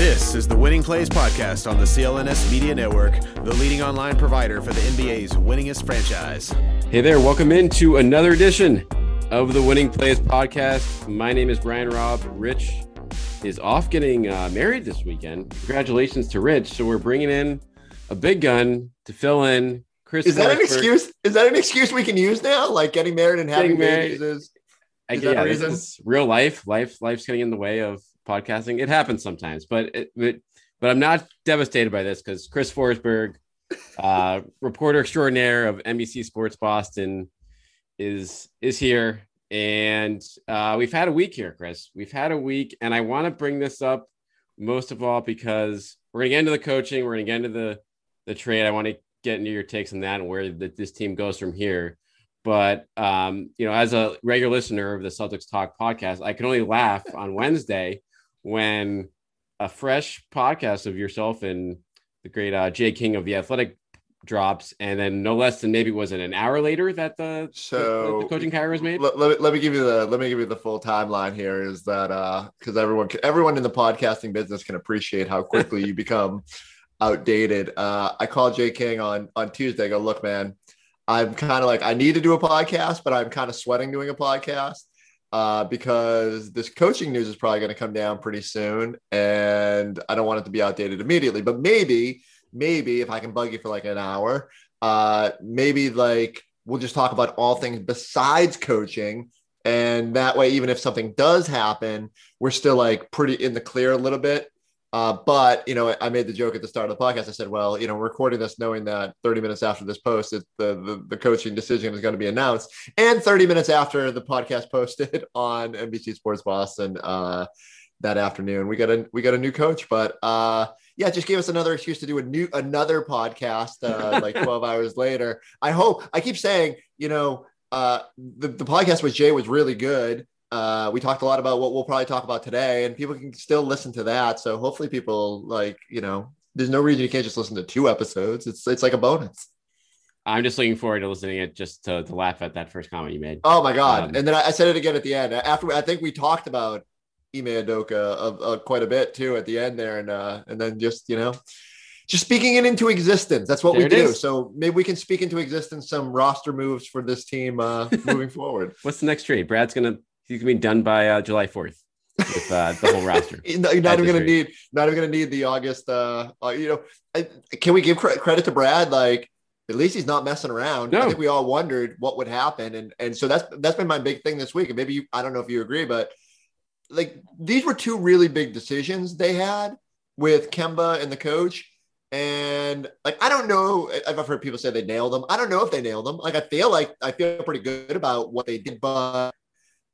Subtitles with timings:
[0.00, 4.62] This is the Winning Plays Podcast on the CLNS Media Network, the leading online provider
[4.62, 6.54] for the NBA's winningest franchise.
[6.90, 8.86] Hey there, welcome into another edition
[9.30, 11.06] of the Winning Plays Podcast.
[11.06, 12.22] My name is Brian Robb.
[12.30, 12.72] Rich
[13.44, 15.50] is off getting uh, married this weekend.
[15.50, 16.68] Congratulations to Rich.
[16.68, 17.60] So we're bringing in
[18.08, 19.84] a big gun to fill in.
[20.06, 20.62] Chris, is that an Forsberg.
[20.62, 21.12] excuse?
[21.24, 22.70] Is that an excuse we can use now?
[22.70, 24.18] Like getting married and having Getting married.
[24.18, 24.50] babies is.
[25.10, 25.76] I, Is that yeah, a reason?
[26.06, 26.66] real life.
[26.66, 28.00] Life, life's getting in the way of
[28.30, 28.80] podcasting.
[28.80, 30.36] It happens sometimes, but it, but,
[30.80, 33.34] but I'm not devastated by this because Chris Forsberg,
[33.98, 37.30] uh, reporter extraordinaire of NBC Sports Boston,
[37.98, 41.90] is is here, and uh, we've had a week here, Chris.
[41.94, 44.06] We've had a week, and I want to bring this up
[44.58, 47.80] most of all because we're gonna get into the coaching, we're gonna get into the
[48.26, 48.66] the trade.
[48.66, 51.38] I want to get into your takes on that and where the, this team goes
[51.38, 51.98] from here.
[52.42, 56.46] But um, you know, as a regular listener of the Celtics Talk podcast, I can
[56.46, 58.02] only laugh on Wednesday
[58.42, 59.08] when
[59.58, 61.78] a fresh podcast of yourself and
[62.22, 63.76] the great uh, Jay King of the Athletic
[64.24, 68.18] drops, and then no less than maybe was it an hour later that the So
[68.18, 69.00] the, the coaching hire was made.
[69.00, 71.34] Let, let, me, let me give you the let me give you the full timeline
[71.34, 71.62] here.
[71.62, 75.94] Is that uh because everyone everyone in the podcasting business can appreciate how quickly you
[76.04, 76.42] become
[77.00, 77.72] outdated.
[77.76, 79.86] Uh, I called Jay King on on Tuesday.
[79.86, 80.54] I go, look, man,
[81.08, 83.90] I'm kind of like I need to do a podcast, but I'm kind of sweating
[83.90, 84.84] doing a podcast
[85.32, 90.14] uh, because this coaching news is probably going to come down pretty soon, and I
[90.14, 91.42] don't want it to be outdated immediately.
[91.42, 94.50] But maybe, maybe if I can bug you for like an hour,
[94.82, 99.30] uh, maybe like we'll just talk about all things besides coaching.
[99.64, 103.92] And that way, even if something does happen, we're still like pretty in the clear
[103.92, 104.49] a little bit.
[104.92, 107.28] Uh, but you know, I made the joke at the start of the podcast.
[107.28, 110.32] I said, "Well, you know, we're recording this knowing that 30 minutes after this post,
[110.32, 114.10] it, the, the the coaching decision is going to be announced, and 30 minutes after
[114.10, 117.46] the podcast posted on NBC Sports Boston uh,
[118.00, 119.88] that afternoon, we got a we got a new coach.
[119.88, 124.18] But uh, yeah, just gave us another excuse to do a new another podcast uh,
[124.22, 125.40] like 12 hours later.
[125.62, 126.02] I hope.
[126.12, 130.26] I keep saying, you know, uh, the the podcast with Jay was really good.
[130.52, 133.32] Uh, we talked a lot about what we'll probably talk about today, and people can
[133.32, 134.40] still listen to that.
[134.40, 137.88] So hopefully, people like you know, there's no reason you can't just listen to two
[137.88, 138.46] episodes.
[138.46, 139.48] It's it's like a bonus.
[140.26, 143.14] I'm just looking forward to listening it just to, to laugh at that first comment
[143.14, 143.40] you made.
[143.44, 144.10] Oh my god!
[144.10, 145.32] Um, and then I, I said it again at the end.
[145.32, 146.84] After I think we talked about
[147.34, 150.60] Ime Udoka of uh, quite a bit too at the end there, and uh, and
[150.60, 151.32] then just you know,
[152.08, 153.48] just speaking it into existence.
[153.48, 153.96] That's what we do.
[153.96, 154.20] is.
[154.20, 158.28] So maybe we can speak into existence some roster moves for this team uh, moving
[158.30, 158.74] forward.
[158.82, 159.46] What's the next trade?
[159.46, 159.98] Brad's gonna
[160.30, 161.76] he's gonna be done by uh, July 4th
[162.18, 163.40] with uh, the whole roster.
[163.58, 164.26] Not, not even going to rate.
[164.26, 165.88] need, not even to need the August.
[165.88, 166.82] Uh, uh, you know,
[167.14, 167.26] I,
[167.60, 168.90] can we give cre- credit to Brad?
[168.90, 169.30] Like,
[169.68, 170.94] at least he's not messing around.
[170.94, 174.00] I think we all wondered what would happen, and and so that's that's been my
[174.00, 174.68] big thing this week.
[174.68, 176.10] And maybe you, I don't know if you agree, but
[176.90, 179.76] like these were two really big decisions they had
[180.16, 181.70] with Kemba and the coach.
[182.10, 185.24] And like I don't know, I've heard people say they nailed them.
[185.30, 186.16] I don't know if they nailed them.
[186.16, 189.30] Like I feel like I feel pretty good about what they did, but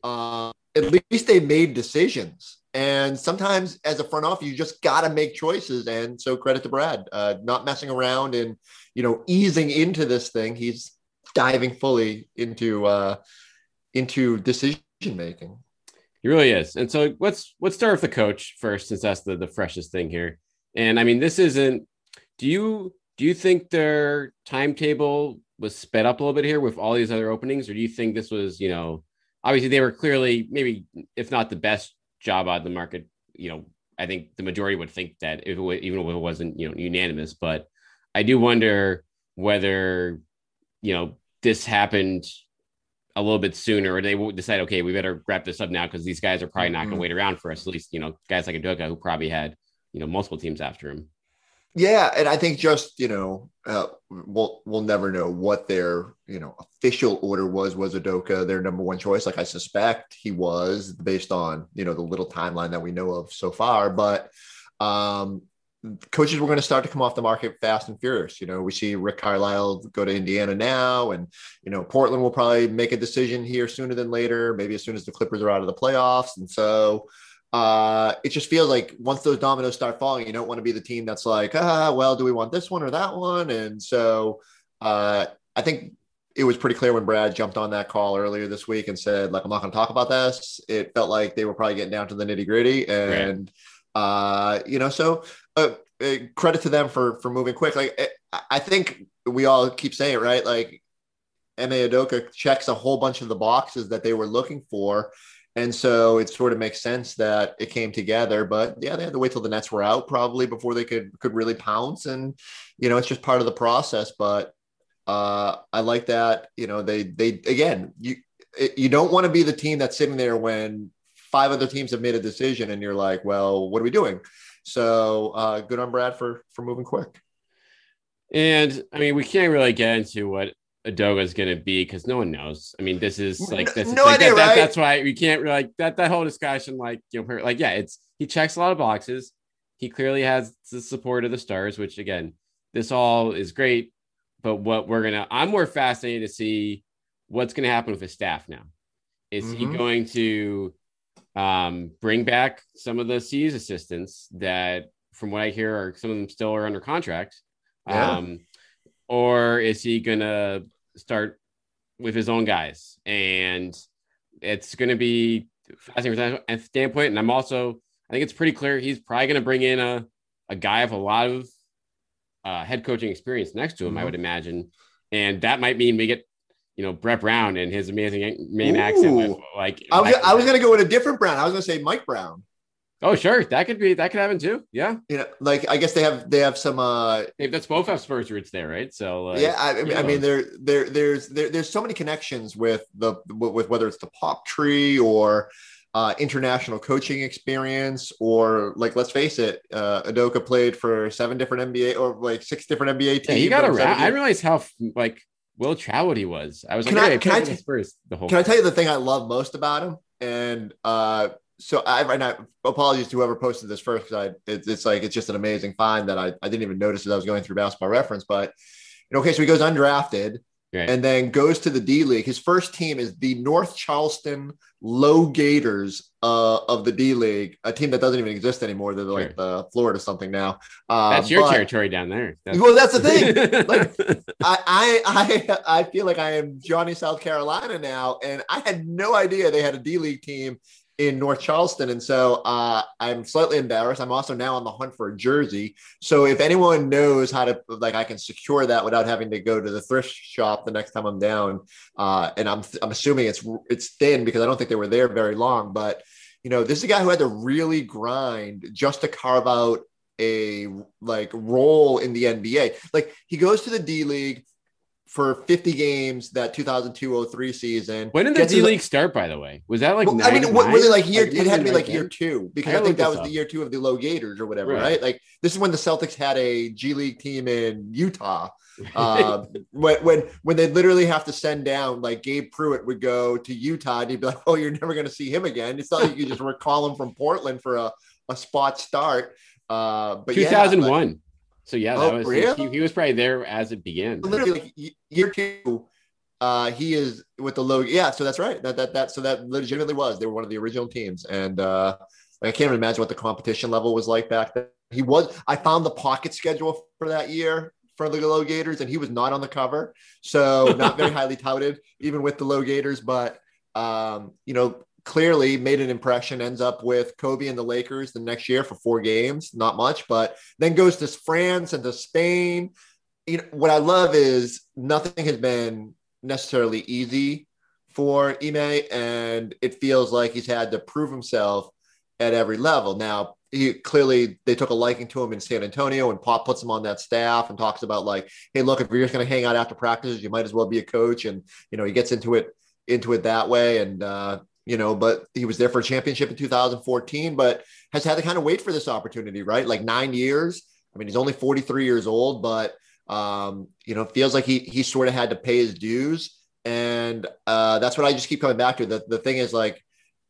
[0.06, 2.58] uh, at least they made decisions.
[2.74, 5.86] And sometimes, as a front office, you just got to make choices.
[5.86, 8.56] And so, credit to Brad, uh, not messing around and
[8.94, 10.54] you know easing into this thing.
[10.54, 10.92] He's
[11.34, 13.16] diving fully into uh,
[13.94, 15.58] into decision making.
[16.22, 16.76] He really is.
[16.76, 20.10] And so let's let's start with the coach first, since that's the, the freshest thing
[20.10, 20.38] here.
[20.74, 21.88] And I mean, this isn't.
[22.38, 26.76] Do you do you think their timetable was sped up a little bit here with
[26.76, 29.02] all these other openings, or do you think this was, you know,
[29.46, 30.84] obviously they were clearly maybe
[31.14, 33.06] if not the best job on the market.
[33.34, 33.66] You know,
[33.98, 36.74] I think the majority would think that if it even if it wasn't, you know,
[36.76, 37.32] unanimous.
[37.34, 37.68] But
[38.14, 39.04] I do wonder
[39.36, 40.20] whether,
[40.82, 42.24] you know, this happened
[43.14, 46.04] a little bit sooner, or they decide, okay, we better wrap this up now because
[46.04, 46.96] these guys are probably not going Mhm.
[46.96, 47.66] to wait around for us.
[47.66, 49.54] At least, you know, guys like Udoka who probably had,
[49.92, 51.08] you know multiple teams after him.
[51.76, 56.40] Yeah, and I think just you know uh, we'll we'll never know what their you
[56.40, 57.76] know official order was.
[57.76, 59.26] Was Udoka their number one choice?
[59.26, 63.10] Like I suspect he was, based on you know the little timeline that we know
[63.10, 63.90] of so far.
[63.90, 64.30] But
[64.80, 65.42] um,
[66.10, 68.40] coaches were going to start to come off the market fast and furious.
[68.40, 71.28] You know, we see Rick Carlisle go to Indiana now, and
[71.62, 74.96] you know Portland will probably make a decision here sooner than later, maybe as soon
[74.96, 76.38] as the Clippers are out of the playoffs.
[76.38, 77.06] And so
[77.56, 80.72] uh, it just feels like once those dominoes start falling, you don't want to be
[80.72, 83.48] the team that's like, ah, well, do we want this one or that one?
[83.48, 84.42] And so
[84.82, 85.24] uh,
[85.54, 85.92] I think
[86.34, 89.32] it was pretty clear when Brad jumped on that call earlier this week and said,
[89.32, 90.60] like, I'm not going to talk about this.
[90.68, 93.50] It felt like they were probably getting down to the nitty gritty, and
[93.94, 94.02] right.
[94.02, 95.24] uh, you know, so
[95.56, 95.70] uh,
[96.02, 97.74] uh, credit to them for for moving quick.
[97.74, 97.98] Like,
[98.50, 100.44] I think we all keep saying it, right?
[100.44, 100.82] Like,
[101.56, 105.10] Ime Udoka checks a whole bunch of the boxes that they were looking for.
[105.56, 108.44] And so it sort of makes sense that it came together.
[108.44, 111.18] But yeah, they had to wait till the Nets were out probably before they could
[111.18, 112.04] could really pounce.
[112.04, 112.38] And
[112.78, 114.12] you know, it's just part of the process.
[114.18, 114.52] But
[115.06, 116.48] uh, I like that.
[116.58, 118.16] You know, they they again, you
[118.76, 122.02] you don't want to be the team that's sitting there when five other teams have
[122.02, 124.20] made a decision, and you're like, well, what are we doing?
[124.62, 127.18] So uh, good on Brad for for moving quick.
[128.30, 130.52] And I mean, we can't really get into what
[130.86, 132.74] Udoka is going to be because no one knows.
[132.78, 133.90] I mean, this is like this.
[133.92, 134.46] No like, idea, that, right?
[134.46, 135.96] that, that's why we can't really like that.
[135.96, 139.32] That whole discussion, like you know, like yeah, it's he checks a lot of boxes.
[139.78, 142.34] He clearly has the support of the stars, which again,
[142.72, 143.92] this all is great.
[144.42, 146.84] But what we're gonna, I'm more fascinated to see
[147.28, 148.62] what's going to happen with his staff now.
[149.30, 149.72] Is mm-hmm.
[149.72, 150.74] he going to
[151.34, 156.10] um, bring back some of the C's assistants that, from what I hear, are some
[156.10, 157.40] of them still are under contract?
[157.88, 158.10] Yeah.
[158.12, 158.40] Um,
[159.08, 160.62] or is he gonna
[160.96, 161.40] start
[161.98, 163.76] with his own guys, and
[164.40, 165.48] it's going to be
[165.78, 167.08] fascinating from that standpoint.
[167.08, 170.06] And I'm also, I think it's pretty clear he's probably going to bring in a
[170.48, 171.48] a guy of a lot of
[172.44, 173.98] uh, head coaching experience next to him, mm-hmm.
[173.98, 174.70] I would imagine,
[175.10, 176.26] and that might mean we get.
[176.78, 178.80] You know Brett Brown and his amazing Maine Ooh.
[178.80, 179.16] accent.
[179.16, 181.38] With, like I was, I was going to go with a different Brown.
[181.38, 182.42] I was going to say Mike Brown.
[183.02, 183.44] Oh, sure.
[183.44, 184.64] That could be that could happen too.
[184.72, 184.96] Yeah.
[185.08, 188.30] You know, like I guess they have they have some uh that's both have Spurs
[188.30, 188.92] roots there, right?
[188.92, 192.84] So like, yeah, I, I mean there there there's there, there's so many connections with
[192.96, 195.50] the with whether it's the pop tree or
[195.94, 201.72] uh, international coaching experience or like let's face it, uh Udoka played for seven different
[201.72, 203.28] NBA or like six different NBA teams.
[203.28, 204.00] Yeah, he got around.
[204.00, 204.62] I realized how
[204.94, 205.20] like
[205.58, 206.64] well traveled he was.
[206.68, 207.56] I was can like, I, hey, can I t-
[208.08, 208.28] the whole.
[208.28, 209.96] Can I tell you the thing I love most about him?
[210.20, 214.84] And uh so I now apologies to whoever posted this first because I it, it's
[214.84, 217.24] like it's just an amazing find that I, I didn't even notice as I was
[217.24, 218.24] going through basketball reference.
[218.24, 218.52] But
[219.10, 220.38] you know, okay, so he goes undrafted
[220.74, 220.90] right.
[220.90, 222.26] and then goes to the D League.
[222.26, 224.52] His first team is the North Charleston
[224.84, 228.94] Lowgators uh, of the D League, a team that doesn't even exist anymore.
[228.94, 229.34] They're like sure.
[229.36, 230.58] the Florida something now.
[230.90, 232.36] That's your but, territory down there.
[232.44, 232.58] That's...
[232.58, 233.34] Well, that's the thing.
[233.66, 233.94] like
[234.42, 238.86] I, I I I feel like I am Johnny South Carolina now, and I had
[238.86, 240.58] no idea they had a D League team
[240.98, 241.90] in North Charleston.
[241.90, 244.00] And so uh, I'm slightly embarrassed.
[244.00, 245.76] I'm also now on the hunt for a jersey.
[246.00, 249.60] So if anyone knows how to, like, I can secure that without having to go
[249.60, 251.60] to the thrift shop the next time I'm down.
[251.96, 255.08] Uh, and I'm, I'm assuming it's, it's thin because I don't think they were there
[255.08, 256.02] very long, but
[256.42, 259.80] you know, this is a guy who had to really grind just to carve out
[260.20, 260.68] a
[261.00, 262.76] like role in the NBA.
[262.92, 264.44] Like he goes to the D League
[265.06, 268.08] for 50 games that 2002-03 season.
[268.10, 269.62] When did the D League start, by the way?
[269.68, 271.26] Was that like well, I mean, what, was it like year?
[271.26, 273.24] Like, it had to be like year two because I, I think that was up.
[273.24, 274.82] the year two of the Lowgators or whatever, right.
[274.82, 275.02] right.
[275.02, 278.50] Like this is when the Celtics had a G League team in Utah.
[278.94, 283.36] uh, when when when they literally have to send down like Gabe Pruitt would go
[283.36, 285.90] to Utah and he'd be like, "Oh, you're never going to see him again." It's
[285.90, 287.92] not like you just recall him from Portland for a,
[288.28, 289.36] a spot start.
[289.70, 291.08] Uh, but 2001.
[291.08, 291.14] Yeah,
[291.66, 292.54] so yeah, that oh, was really?
[292.54, 294.20] he, he, was probably there as it began.
[294.20, 295.86] Literally like, year two,
[296.40, 297.80] uh, he is with the low.
[297.80, 298.62] Yeah, so that's right.
[298.62, 301.58] That that that so that legitimately was they were one of the original teams, and
[301.58, 301.96] uh,
[302.40, 304.66] I can't even imagine what the competition level was like back then.
[304.92, 305.36] He was.
[305.48, 309.32] I found the pocket schedule for that year for the Lowgators, and he was not
[309.32, 313.04] on the cover, so not very highly touted, even with the Lowgators.
[313.04, 313.40] But
[313.74, 318.20] um, you know, clearly made an impression, ends up with Kobe and the Lakers the
[318.20, 322.72] next year for four games, not much, but then goes to France and to Spain.
[323.26, 327.46] You know, what I love is nothing has been necessarily easy
[327.94, 331.70] for Ime, and it feels like he's had to prove himself
[332.18, 332.96] at every level.
[332.96, 336.62] Now, he clearly they took a liking to him in San Antonio, and Pop puts
[336.62, 339.32] him on that staff and talks about like, hey, look, if you're just going to
[339.32, 341.24] hang out after practices, you might as well be a coach.
[341.24, 342.48] And you know, he gets into it
[342.88, 346.28] into it that way, and uh, you know, but he was there for a championship
[346.28, 349.66] in 2014, but has had to kind of wait for this opportunity, right?
[349.66, 350.62] Like nine years.
[350.94, 352.74] I mean, he's only 43 years old, but
[353.08, 356.36] um, you know, feels like he he sort of had to pay his dues.
[356.64, 358.86] And uh, that's what I just keep coming back to.
[358.86, 359.84] The, the thing is like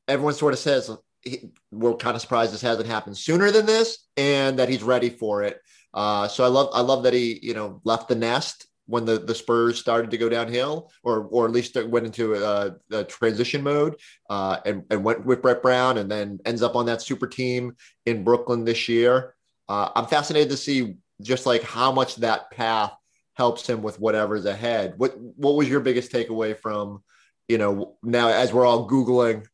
[0.07, 0.91] everyone sort of says
[1.23, 5.09] he, we're kind of surprised this hasn't happened sooner than this and that he's ready
[5.09, 5.59] for it.
[5.95, 9.19] Uh, so I love I love that he, you know, left the nest when the,
[9.19, 13.63] the Spurs started to go downhill, or or at least went into a, a transition
[13.63, 13.97] mode,
[14.31, 17.77] uh, and and went with Brett Brown, and then ends up on that super team
[18.07, 19.35] in Brooklyn this year.
[19.69, 22.93] Uh, I'm fascinated to see just like how much that path
[23.35, 24.95] helps him with whatever's ahead.
[24.97, 27.03] What what was your biggest takeaway from,
[27.49, 29.47] you know, now as we're all googling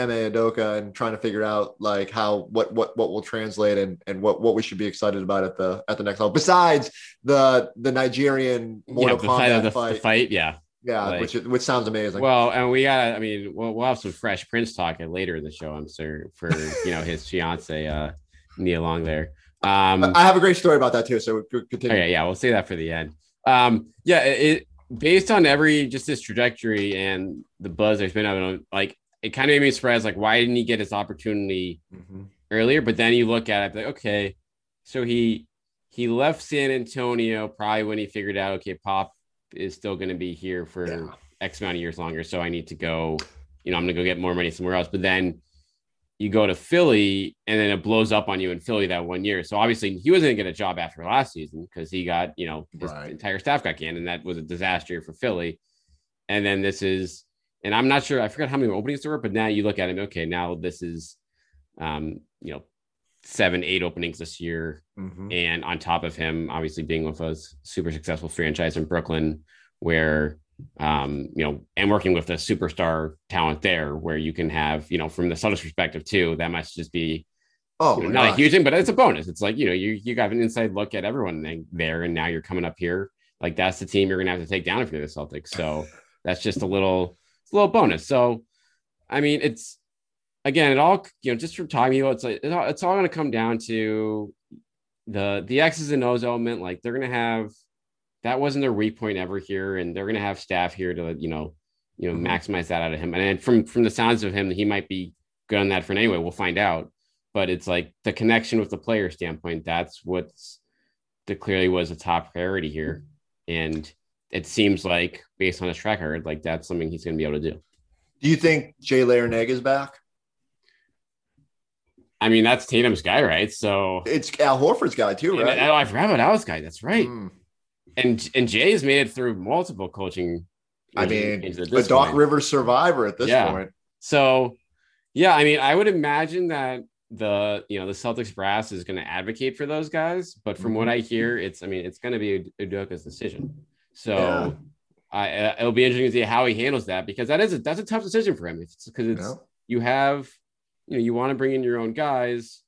[0.00, 4.02] Ime Udoka and trying to figure out like how what what what will translate and
[4.06, 6.32] and what what we should be excited about at the at the next level.
[6.32, 6.90] Besides
[7.24, 10.56] the the Nigerian Mortal yeah, the Kombat fight, the, fight, the fight, yeah.
[10.82, 12.20] yeah, like- which which sounds amazing.
[12.20, 15.44] Well, and we got, I mean, we'll, we'll have some Fresh Prince talk later in
[15.44, 15.72] the show.
[15.72, 16.50] I'm sure for
[16.84, 18.12] you know his fiance, uh,
[18.58, 19.32] Nia Long there.
[19.62, 21.20] Um, I have a great story about that too.
[21.20, 21.96] So we continue.
[21.96, 23.12] Okay, yeah, we'll say that for the end.
[23.46, 24.66] Um, yeah, it, it
[24.96, 29.50] based on every just this trajectory and the buzz there's been on like it kind
[29.50, 32.26] of made me surprised, like why didn't he get his opportunity Mhm.
[32.50, 32.80] earlier?
[32.82, 34.36] But then you look at it, like okay,
[34.84, 35.46] so he
[35.90, 39.12] he left San Antonio probably when he figured out okay, Pop
[39.54, 41.14] is still going to be here for Yeah.
[41.40, 43.16] X amount of years longer, so I need to go.
[43.64, 44.88] You know, I'm going to go get more money somewhere else.
[44.88, 45.42] But then
[46.18, 49.24] you go to Philly and then it blows up on you in Philly that one
[49.24, 49.42] year.
[49.42, 52.44] So obviously he wasn't gonna get a job after last season because he got, you
[52.46, 53.10] know, his Right.
[53.10, 55.58] entire staff got canned and that was a disaster for Philly.
[56.28, 57.24] And then this is,
[57.62, 59.78] and I'm not sure, I forgot how many openings there were, but now you look
[59.78, 61.16] at him, okay, now this is,
[61.80, 62.64] um, you know,
[63.22, 64.82] seven, eight openings this year.
[64.98, 65.32] Mhm.
[65.32, 69.44] And on top of him, obviously being with a super successful franchise in Brooklyn,
[69.78, 70.38] where
[70.78, 74.98] um, you know, and working with a superstar talent there, where you can have, you
[74.98, 77.26] know, from the Celtics perspective too, that must just be
[77.82, 79.26] Oh, you know, not a huge thing, but it's a bonus.
[79.26, 82.26] It's like you know, you you got an inside look at everyone there, and now
[82.26, 83.10] you're coming up here.
[83.40, 85.48] Like that's the team you're gonna have to take down if you're the Celtics.
[85.48, 85.86] So
[86.22, 87.16] that's just a little,
[87.50, 88.06] it's a little bonus.
[88.06, 88.44] So,
[89.08, 89.78] I mean, it's
[90.44, 92.94] again, it all you know, just from talking about it's like it's all, it's all
[92.94, 94.32] gonna come down to
[95.08, 96.62] the the X's and O's element.
[96.62, 97.50] Like they're gonna have
[98.22, 101.28] that wasn't their weak point ever here, and they're gonna have staff here to you
[101.28, 101.54] know,
[101.96, 102.26] you know, Mhm.
[102.26, 103.14] maximize that out of him.
[103.14, 105.12] And then from from the sounds of him, he might be
[105.48, 106.18] good on that for anyway.
[106.18, 106.92] We'll find out
[107.32, 110.58] but it's like the connection with the player standpoint that's what's
[111.28, 113.04] that clearly was a top priority here
[113.46, 113.92] and
[114.30, 117.24] it seems like based on his track record like that's something he's going to be
[117.28, 117.60] able to do
[118.20, 119.94] Do you think Jay Larranaga is back?
[122.20, 125.58] i mean that's tatum's guy right so It's Al Horford's guy too, and- right?
[125.60, 127.30] oh, i forgot about Al's guy that's right Mm.
[127.96, 130.46] and and jay has made it through multiple coaching
[130.96, 132.16] I mean, a Doc point.
[132.16, 133.52] Rivers survivor at this Yeah.
[133.52, 133.70] point.
[134.00, 134.56] So,
[135.14, 136.80] yeah, I mean, I would imagine that
[137.12, 140.74] the you know the Celtics brass is going to advocate for those guys, but from
[140.74, 143.54] what I hear, it's I mean it's going to be Udoka's decision.
[144.00, 144.50] So, Yeah.
[145.12, 147.58] I uh, it'll be interesting to see how he handles that because that is a
[147.58, 148.62] that's a tough decision for him.
[148.62, 149.34] It's because it's Yeah.
[149.66, 150.30] you have
[150.86, 152.62] you know you want to bring in your own guys,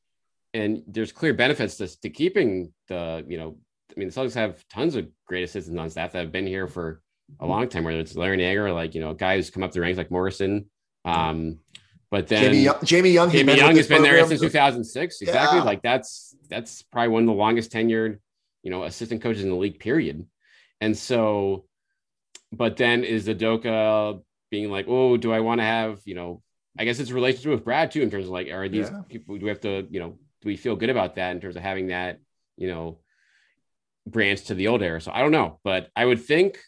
[0.52, 3.56] and there's clear benefits to, to keeping the you know
[3.90, 6.66] I mean the Celtics have tons of great assistants on staff that have been here
[6.66, 7.00] for
[7.40, 9.70] a long time, whether it's Larranaga or like you know a guy who's come up
[9.72, 10.68] the ranks like Morrison.
[11.04, 11.60] Um,
[12.10, 14.52] but then Jamie Young, Jamie Young, Jamie been Young has been there program since since-
[14.52, 15.20] 2006.
[15.22, 15.58] Exactly.
[15.60, 15.64] Yeah.
[15.64, 18.18] Like that's that's probably one of the longest tenured,
[18.64, 19.78] you know, assistant coaches in the league.
[19.78, 20.26] Period.
[20.82, 21.64] And so,
[22.50, 24.20] but then is Udoka
[24.50, 26.42] being like, oh, do I want to have, you know,
[26.76, 29.02] I guess it's a relationship with Brad too in terms of like, are these Yeah.
[29.08, 29.38] people?
[29.38, 31.62] Do we have to, you know, do we feel good about that in terms of
[31.62, 32.18] having that,
[32.56, 32.98] you know,
[34.08, 35.00] branch to the old era?
[35.00, 36.58] So I don't know, but I would think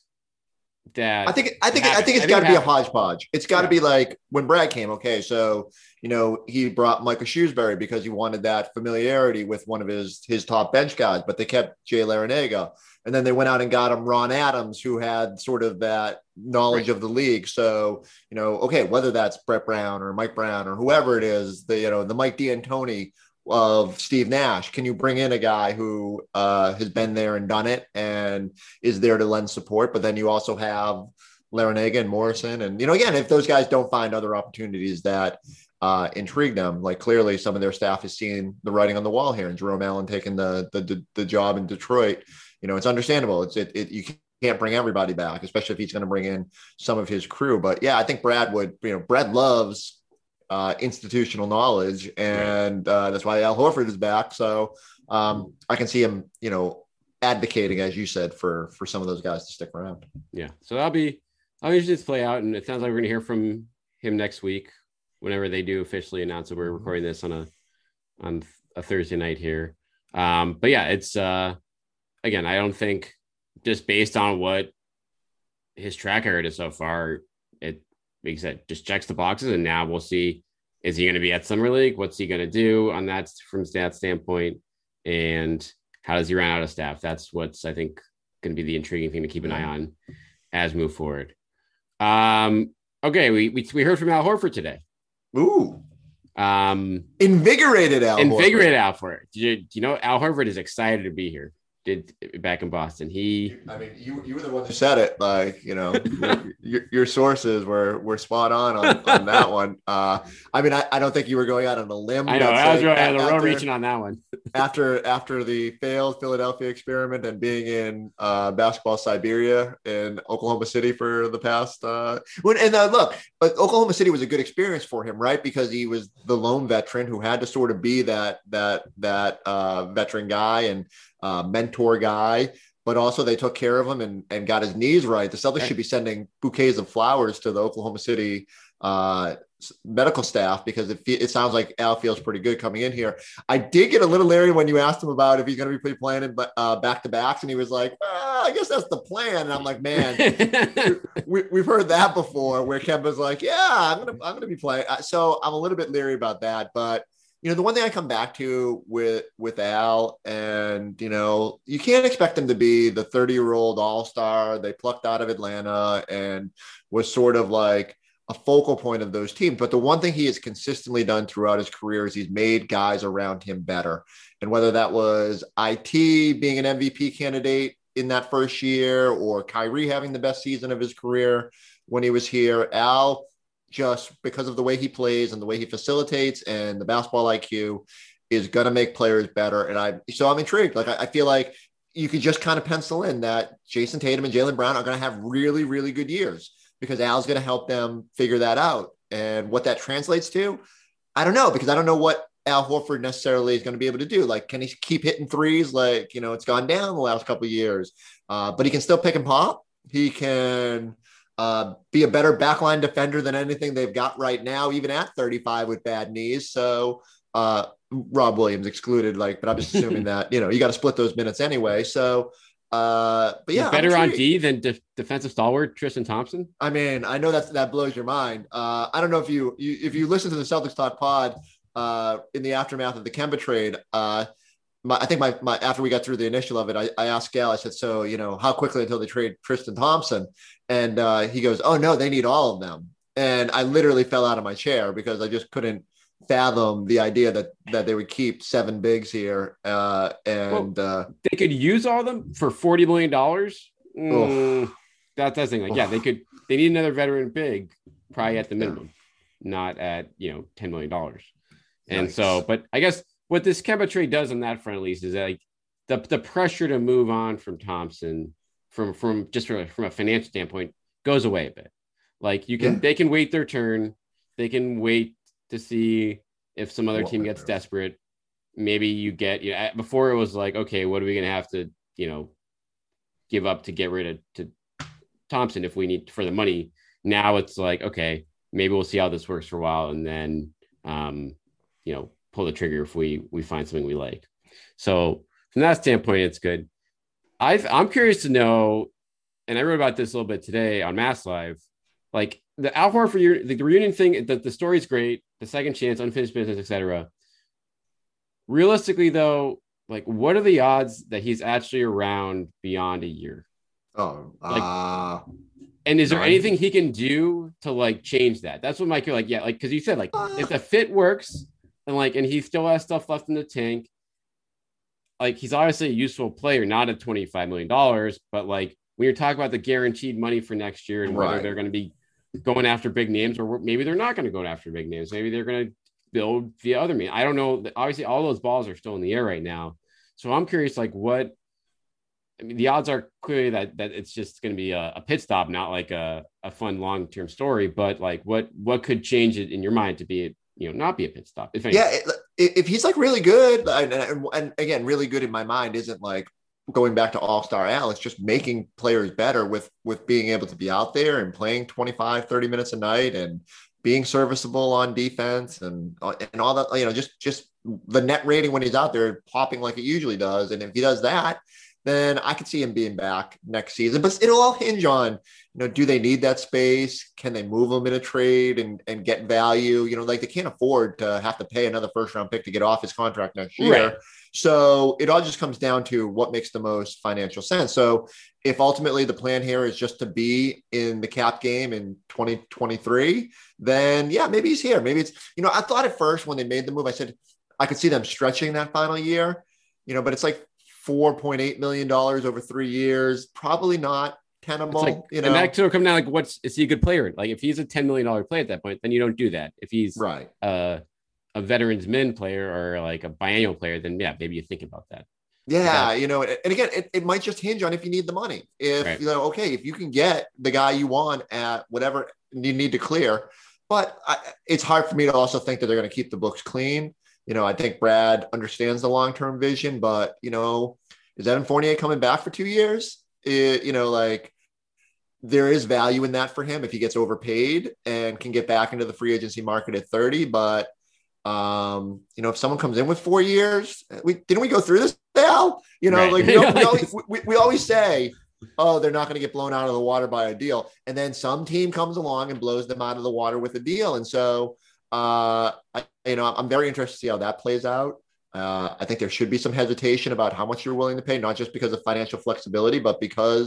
[0.94, 3.28] that I think I think I think it's got to it be a hodgepodge.
[3.32, 3.70] It's got to Yeah.
[3.70, 4.90] be like when Brad came.
[4.90, 5.70] Okay, so
[6.02, 10.22] you know he brought Micah Shrewsberry because he wanted that familiarity with one of his
[10.28, 12.72] his top bench guys, but they kept Jay Larranaga,
[13.06, 16.20] and then they went out and got him Ron Adams, who had sort of that
[16.36, 16.96] knowledge Right.
[16.96, 17.48] of the league.
[17.48, 21.64] So you know, okay, whether that's Brett Brown or Mike Brown or whoever it is,
[21.64, 23.12] the you know the Mike D'Antoni
[23.46, 27.48] of Steve Nash, can you bring in a guy who uh, has been there and
[27.48, 29.92] done it and is there to lend support?
[29.92, 31.04] But then you also have
[31.52, 32.62] Larranaga and Morrison.
[32.62, 35.38] And, you know, again, if those guys don't find other opportunities that
[35.80, 39.10] uh, intrigue them, like clearly some of their staff is seeing the writing on the
[39.10, 42.24] wall here and Jerome Allen taking the, the, the, the job in Detroit,
[42.62, 43.42] you know, it's understandable.
[43.42, 44.04] It's, it, it you
[44.42, 47.60] can't bring everybody back, especially if he's going to bring in some of his crew.
[47.60, 50.00] But yeah, I think Brad would, you know, Brad loves
[50.50, 54.32] uh, institutional knowledge and uh, that's why Al Horford is back.
[54.32, 54.74] So
[55.08, 56.84] um, I can see him, you know,
[57.22, 60.04] advocating, as you said, for, for some of those guys to stick around.
[60.32, 60.48] Yeah.
[60.62, 61.20] So that'll be
[61.62, 64.42] I'll usually just play out, and it sounds like we're gonna hear from him next
[64.42, 64.70] week.
[65.24, 67.46] whenever they do officially announce that we're recording this on a
[68.20, 68.42] on
[68.76, 69.74] a Thursday night here.
[70.12, 71.54] Um, but yeah, it's uh
[72.22, 73.14] again, I don't think
[73.64, 74.70] just based on what
[75.76, 77.22] his track record is so far, it
[78.24, 80.42] like I said, just checks the boxes, and now we'll see
[80.82, 81.96] is he going to be at Summer League?
[81.96, 84.58] What's he going to do on that from that standpoint?
[85.06, 85.66] And
[86.02, 87.00] how does he run out of staff?
[87.00, 88.00] That's what's I think
[88.42, 89.92] going to be the intriguing thing to keep an eye on
[90.52, 91.34] as move forward.
[92.00, 94.80] Um, okay, we, we we heard from Al Horford today.
[95.38, 95.82] Ooh,
[96.36, 98.18] Um, invigorated Al.
[98.18, 99.20] invigorated Al Horford.
[99.32, 101.52] You, do you know Al Horford is excited to be here?
[101.84, 103.10] Did back in Boston?
[103.10, 105.20] He I mean, you you were the one who said it.
[105.20, 105.94] Like you know,
[106.60, 109.76] your, your sources were were spot on on, on that one.
[109.86, 110.18] Uh,
[110.52, 112.28] I mean, I, I don't think you were going out on a limb.
[112.28, 114.22] I know I was like really, I was after- real reaching on that one.
[114.54, 120.92] after after the failed Philadelphia experiment and being in uh, basketball Siberia in Oklahoma City
[120.92, 121.84] for the past.
[121.84, 125.42] Uh, when, and uh, look, but Oklahoma City was a good experience for him, right?
[125.42, 129.40] Because he was the lone veteran who had to sort of be that that that
[129.44, 130.86] uh, veteran guy and
[131.24, 132.50] uh, mentor guy.
[132.84, 135.30] But also, they took care of him and, and got his knees right.
[135.30, 138.46] The Celtics should be sending bouquets of flowers to the Oklahoma City
[138.82, 139.36] uh,
[139.86, 143.18] medical staff because it, it sounds like Al feels pretty good coming in here.
[143.48, 145.78] I did get a little leery when you asked him about if he's going to
[145.78, 148.88] be playing in uh, back to backs, and he was like, "Ah, "I guess that's
[148.88, 153.56] the plan." And I'm like, "Man, we, we've heard that before." Where Kemba's like, "Yeah,
[153.58, 156.70] I'm gonna I'm gonna be playing." Uh, So I'm a little bit leery about that,
[156.74, 157.04] but
[157.44, 161.60] you know, the one thing I come back to with with Al, and you know,
[161.66, 165.20] you can't expect him to be the 30 year old all star they plucked out
[165.20, 166.50] of Atlanta and
[166.90, 167.98] was sort of like
[168.30, 169.58] a focal point of those teams.
[169.58, 173.04] But the one thing he has consistently done throughout his career is he's made guys
[173.04, 174.04] around him better.
[174.40, 175.92] And whether that was IT
[176.40, 180.80] being an MVP candidate in that first year or Kyrie having the best season of
[180.80, 181.52] his career
[181.84, 183.26] when he was here, Al
[183.74, 187.26] just because of the way he plays and the way he facilitates and the basketball
[187.26, 187.84] IQ
[188.30, 189.64] is going to make players better.
[189.64, 190.76] And I, so I'm intrigued.
[190.76, 191.54] Like, I, I feel like
[191.92, 194.96] you could just kind of pencil in that Jayson Tatum and Jaylen Brown are going
[194.96, 198.90] to have really, really good years because Al's going to help them figure that out.
[199.10, 200.60] And what that translates to,
[201.16, 203.88] I don't know, because I don't know what Al Horford necessarily is going to be
[203.88, 204.24] able to do.
[204.24, 205.72] Like, can he keep hitting threes?
[205.72, 207.92] Like, you know, it's gone down the last couple years,
[208.28, 209.64] uh, but he can still pick and pop.
[209.90, 210.94] He can
[211.38, 215.68] uh, be a better backline defender than anything they've got right now, even at 35
[215.68, 216.50] with bad knees.
[216.50, 217.02] So,
[217.34, 220.72] uh, Rob Williams excluded, like, but I'm just assuming that, you know, you got to
[220.72, 221.84] split those minutes anyway.
[221.84, 222.32] So,
[222.74, 224.10] uh, but yeah, better on.
[224.10, 226.48] D than def- defensive stalwart Tristan Thompson.
[226.60, 228.46] I mean, I know that that blows your mind.
[228.50, 231.36] Uh, I don't know if you, you if you listen to the Celtics Talk Pod
[231.76, 233.76] uh, in the aftermath of the Kemba trade.
[233.92, 234.24] Uh,
[234.82, 237.06] my, I think my, my after we got through the initial of it, I, I
[237.06, 237.52] asked Gal.
[237.52, 240.26] I said, "So you know, how quickly until they trade Tristan Thompson?"
[240.68, 244.26] And uh, he goes, "Oh no, they need all of them." And I literally fell
[244.26, 245.84] out of my chair because I just couldn't
[246.28, 249.58] fathom the idea that that they would keep seven bigs here.
[249.64, 253.70] Uh, and uh, They could use all of them for forty million dollars.
[253.96, 254.72] Mm,
[255.16, 255.68] that that's the thing.
[255.68, 256.22] Like, yeah, they could.
[256.48, 257.72] They need another veteran big,
[258.12, 258.90] probably at the minimum,
[259.40, 261.24] not at you know ten million dollars.
[261.88, 265.04] And so, but I guess what this Kemba trade does on that front, at least,
[265.04, 265.40] is that like
[265.88, 268.34] the the pressure to move on from Thompson,
[268.74, 271.70] from from just from a, from a financial standpoint, goes away a bit.
[272.20, 272.78] Like you can, Yeah.
[272.80, 273.94] they can wait their turn.
[274.36, 275.14] They can wait
[275.50, 276.20] to see
[276.56, 277.98] if some other What team gets desperate.
[278.56, 281.30] Maybe you get, you know, before it was like, okay, what are we going to
[281.30, 282.30] have to, you know,
[283.30, 284.50] give up to get rid of to
[285.30, 286.72] Thompson if we need for the money?
[287.04, 290.52] Now it's like, okay, maybe we'll see how this works for a while and then,
[290.84, 291.36] um,
[291.84, 294.24] you know, pull the trigger if we we find something we like.
[294.76, 296.68] So from that standpoint, it's good.
[297.40, 298.90] I I'm curious to know,
[299.48, 301.60] and I wrote about this a little bit today on Mass Live.
[302.12, 305.24] Like the Al Horford, re- the, the reunion thing, the, the story's great.
[305.40, 307.08] The second chance, unfinished business, etc.
[308.46, 313.46] Realistically, though, like what are the odds that he's actually around beyond a year?
[313.96, 315.20] oh, Like- uh,
[315.86, 318.62] And is there anything he can do to like change that?
[318.62, 321.46] That's what Mike, you're like, yeah, like because you said like if the fit works
[321.86, 323.88] and like and he still has stuff left in the tank,
[325.24, 329.06] like he's obviously a useful player, not at twenty five million dollars, but like when
[329.06, 331.42] you're talking about the guaranteed money for next year and whether Right.
[331.42, 331.92] they're going to be
[332.42, 335.30] going after big names or maybe they're not going to go after big names, maybe
[335.30, 335.72] they're going to
[336.12, 337.10] build via other means.
[337.14, 337.64] I don't know.
[337.74, 339.76] Obviously, all those balls are still in the air right now,
[340.16, 341.34] so I'm curious, like what
[342.40, 345.00] I mean, the odds are clearly that that it's just going to be a, a
[345.00, 347.68] pit stop, not like a, a fun long term story.
[347.68, 350.98] But like, what what could change it in your mind to be, you know, not
[350.98, 351.50] be a pit stop?
[351.54, 351.80] If anything?
[351.82, 352.04] yeah, it-
[352.36, 356.02] if he's like really good, and, and, and again, really good in my mind isn't
[356.02, 356.28] like
[356.72, 357.90] going back to All Star Al.
[357.90, 361.66] It's just making players better with with being able to be out there and playing
[361.66, 363.40] 25, 30 minutes a night and
[363.82, 367.46] being serviceable on defense and uh, and all that, you know, just just
[367.88, 370.50] the net rating when he's out there popping like it usually does.
[370.50, 371.38] And if he does that,
[371.84, 374.00] then I could see him being back next season.
[374.00, 375.18] But it'll all hinge on, you
[375.58, 377.12] know, do they need that space?
[377.16, 379.82] Can they move him in a trade and, and get value?
[379.82, 382.50] You know, like they can't afford to have to pay another first round pick to
[382.50, 383.88] get off his contract next year.
[383.88, 383.94] Right.
[384.32, 387.72] So it all just comes down to what makes the most financial sense.
[387.72, 388.08] So
[388.44, 393.30] if ultimately the plan here is just to be in the cap game in 2023,
[393.60, 394.80] then yeah, maybe he's here.
[394.80, 397.14] Maybe it's, you know, I thought at first when they made the move, I said,
[397.60, 399.44] I could see them stretching that final year,
[399.86, 400.44] you know, but it's like
[400.86, 403.26] $4.8 million over three years.
[403.26, 404.82] Probably not tenable.
[404.82, 406.82] Like, you know, and that sort of come down like, what's is he a good
[406.82, 407.12] player?
[407.16, 409.52] Like, if he's a $10 million player at that point, then you don't do that.
[409.58, 410.80] If he's right, uh,
[411.34, 414.84] a veterans men player or like a biannual player, then yeah, maybe you think about
[414.90, 415.06] that.
[415.46, 418.14] Yeah, you know, and again, it, it might just hinge on if you need the
[418.14, 418.44] money.
[418.58, 419.00] If right.
[419.00, 422.72] you know, okay, if you can get the guy you want at whatever you need
[422.72, 423.28] to clear,
[423.68, 424.16] but I,
[424.46, 426.94] it's hard for me to also think that they're going to keep the books clean.
[427.26, 430.78] You know, I think Brad understands the long term vision, but you know,
[431.16, 433.02] is Evan Fournier coming back for two years?
[433.24, 434.32] It, you know, like
[435.22, 438.74] there is value in that for him if he gets overpaid and can get back
[438.74, 440.26] into the free agency market at 30.
[440.26, 440.68] But
[441.24, 444.80] um, you know, if someone comes in with four years, we didn't we go through
[444.80, 445.62] this, Al?
[445.80, 446.12] You know, right.
[446.12, 448.12] like we, we, always, we, we always say,
[448.58, 450.96] oh, they're not going to get blown out of the water by a deal, and
[450.96, 453.94] then some team comes along and blows them out of the water with a deal,
[453.94, 454.56] and so
[454.94, 457.94] uh, I, you know, I'm very interested to see how that plays out.
[458.32, 461.18] Uh, I think there should be some hesitation about how much you're willing to pay,
[461.18, 463.46] not just because of financial flexibility, but because,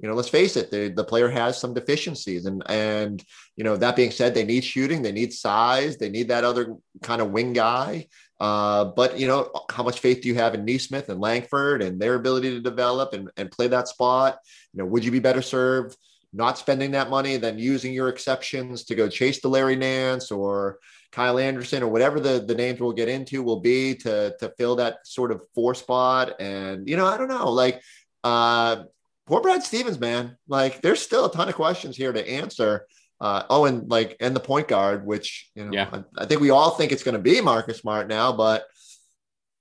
[0.00, 2.46] you know, let's face it, the, the player has some deficiencies.
[2.46, 3.24] And, and,
[3.56, 6.76] you know, that being said, they need shooting, they need size, they need that other
[7.02, 8.06] kind of wing guy.
[8.40, 12.00] Uh, but, you know, how much faith do you have in Nesmith and Langford and
[12.00, 14.38] their ability to develop and, and play that spot?
[14.72, 15.96] You know, would you be better served?
[16.32, 20.78] Not spending that money, then using your exceptions to go chase the Larry Nance or
[21.10, 24.76] Kyle Anderson or whatever the, the names we'll get into will be to, to fill
[24.76, 26.38] that sort of four spot.
[26.38, 27.82] And, you know, I don't know, like,
[28.24, 28.84] uh,
[29.26, 32.86] poor Brad Stevens, man, like there's still a ton of questions here to answer.
[33.20, 35.88] Uh, oh, and like, and the point guard, which, you know, yeah.
[35.90, 38.64] I, I think we all think it's going to be Marcus Smart now, but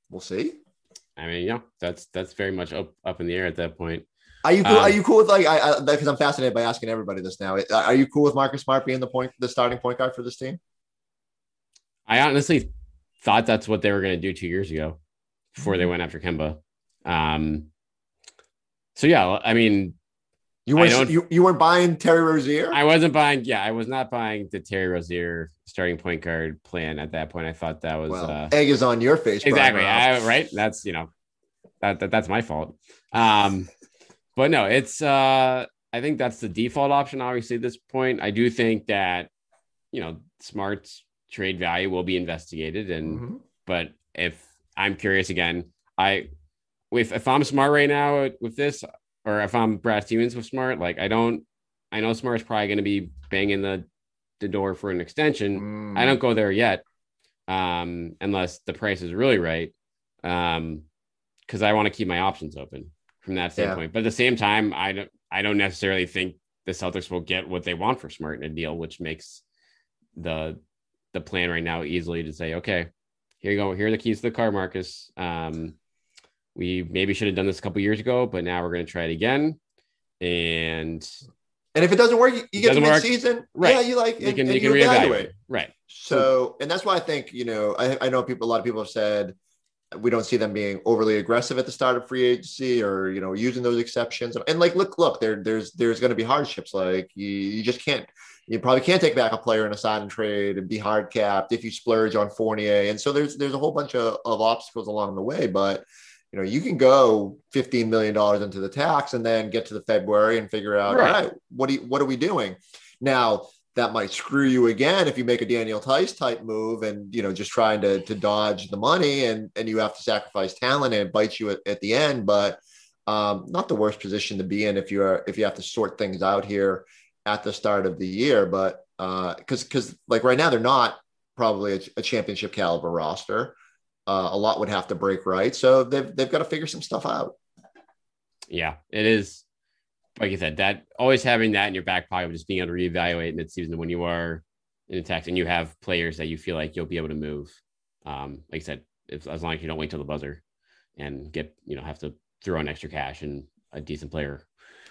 [0.10, 0.54] we'll see.
[1.16, 4.06] I mean, yeah, that's, that's very much up, up in the air at that point.
[4.48, 4.78] Are you cool?
[4.78, 7.58] Um, are you cool with like I because I'm fascinated by asking everybody this now.
[7.74, 10.38] Are you cool with Marcus Smart being the point, the starting point guard for this
[10.38, 10.58] team?
[12.08, 12.72] I honestly
[13.24, 15.00] thought that's what they were going to do two years ago
[15.54, 15.90] before they mm-hmm.
[15.90, 16.60] went after Kemba.
[17.04, 17.66] Um,
[18.96, 19.96] so yeah, I mean,
[20.66, 22.72] you weren't you, you weren't buying Terry Rozier.
[22.74, 23.44] I wasn't buying.
[23.44, 27.48] Yeah, I was not buying the Terry Rozier starting point guard plan at that point.
[27.48, 29.44] I thought that was well, uh, egg is on your face.
[29.44, 29.84] Exactly.
[29.84, 30.48] I, right.
[30.54, 31.10] That's you know
[31.82, 32.78] that, that that's my fault.
[33.12, 33.68] Um,
[34.38, 38.22] but no, it's uh I think that's the default option, obviously, at this point.
[38.22, 39.30] I do think that,
[39.92, 42.92] you know, Smart's trade value will be investigated.
[42.92, 43.36] And mm-hmm.
[43.66, 44.42] but if
[44.78, 46.30] I'm curious again, I
[46.92, 48.84] if if I'm smart right now with this,
[49.26, 51.44] or if I'm Brad Stevens with smart, like I don't
[51.92, 53.86] I know Smart's probably gonna be banging the
[54.40, 55.60] the door for an extension.
[55.96, 55.98] Mm.
[55.98, 56.84] I don't go there yet.
[57.48, 59.74] Um, unless the price is really right.
[60.24, 60.84] Um,
[61.42, 62.92] because I want to keep my options open
[63.28, 63.90] from that standpoint.
[63.90, 63.94] Yeah.
[63.94, 67.48] But at the same time, I don't I don't necessarily think the Celtics will get
[67.48, 69.44] what they want for Smart in a deal, which makes
[70.16, 70.58] the
[71.14, 72.88] the plan right now easily to say, okay,
[73.40, 75.12] here you go, here are the keys to the car, Marcus.
[75.18, 75.74] Um,
[76.56, 78.92] we maybe should have done this a couple years ago, but now we're going to
[78.92, 79.60] try it again.
[80.22, 81.08] And
[81.76, 83.46] and if it doesn't work, you, get the mid season.
[83.54, 83.76] Right.
[83.76, 85.10] Yeah, you like you can, and, you can reevaluate.
[85.10, 85.32] reevaluate.
[85.50, 85.74] Right.
[85.88, 88.48] So, and that's why I think you know I, I know people.
[88.48, 89.36] A lot of people have said
[89.96, 93.22] we don't see them being overly aggressive at the start of free agency or you
[93.22, 94.36] know using those exceptions.
[94.48, 96.74] And like look look there there's there's going to be hardships.
[96.74, 98.06] Like you, you just can't
[98.48, 101.12] you probably can't take back a player in a sign and trade and be hard
[101.12, 102.90] capped if you splurge on Fournier.
[102.90, 105.86] And so there's there's a whole bunch of, of obstacles along the way but
[106.34, 109.74] you know you can go 15 million dollars into the tax and then get to
[109.74, 111.16] the February and figure out right.
[111.16, 112.58] all right what do you, what are we doing?
[113.00, 113.48] Now
[113.78, 117.22] that might screw you again if you make a Daniel Theis type move and you
[117.22, 120.96] know just trying to to dodge the money and and you have to sacrifice talent
[120.96, 122.26] and it bites you at, at the end.
[122.26, 122.60] But
[123.06, 125.98] um, not the worst position to be in if you're if you have to sort
[125.98, 126.86] things out here
[127.28, 128.48] at the start of the year.
[128.48, 130.98] But because uh, because like right now they're not
[131.36, 133.56] probably a, a championship caliber roster.
[134.08, 136.82] Uh, a lot would have to break right, so they've they've got to figure some
[136.82, 137.34] stuff out.
[138.48, 139.44] Yeah, it is
[140.20, 142.74] like you said, that always having that in your back pocket, just being able to
[142.74, 144.44] reevaluate midseason when you are
[144.90, 147.52] in attack and you have players that you feel like you'll be able to move.
[148.06, 150.42] Um, like I said, if, as long as you don't wait till the buzzer
[150.98, 154.42] and get, you know, have to throw in extra cash and a decent player.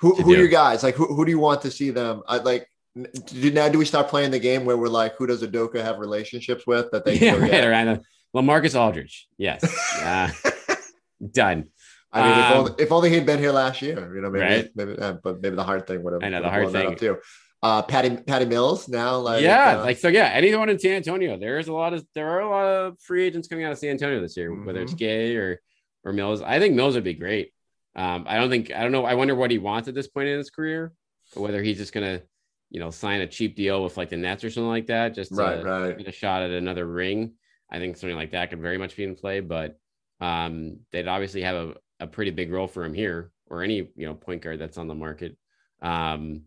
[0.01, 0.83] Who, who are your guys?
[0.83, 2.23] Like, who, who do you want to see them?
[2.29, 5.43] I, like, Do, now, do we start playing the game where we're like, who does
[5.43, 7.19] Udoka have relationships with that they?
[7.19, 8.01] Yeah, right, right.
[8.35, 9.29] Lamarcus Aldridge.
[9.39, 9.65] Yes.
[10.03, 10.31] uh,
[11.33, 11.69] done.
[12.16, 14.44] I mean, um, if, only, if, only, he'd been here last year, you know, maybe,
[14.44, 14.70] right?
[14.74, 16.22] maybe, uh, but maybe the hard thing would have.
[16.22, 17.18] I know the hard thing too.
[17.62, 20.26] Uh, Patty Patty Mills now, like yeah, uh, like so, yeah.
[20.26, 23.48] Anyone in San Antonio, there's a lot of there are a lot of free agents
[23.48, 24.66] coming out of San Antonio this year, mm-hmm.
[24.66, 24.98] whether it's mm-hmm.
[24.98, 25.61] Gay or
[26.05, 26.42] or Mills.
[26.42, 27.52] I think Mills would be great.
[27.96, 29.05] Um, I don't think I don't know.
[29.05, 30.92] I wonder what he wants at this point in his career,
[31.35, 32.22] or whether he's just gonna,
[32.70, 35.35] you know, sign a cheap deal with like the Nets or something like that, just
[35.35, 35.98] to right, right.
[35.98, 37.33] get a shot at another ring.
[37.70, 39.79] I think something like that could very much be in play, but
[40.20, 44.06] um, they'd obviously have a, a pretty big role for him here or any you
[44.06, 45.37] know point guard that's on the market.
[45.82, 46.42] Um,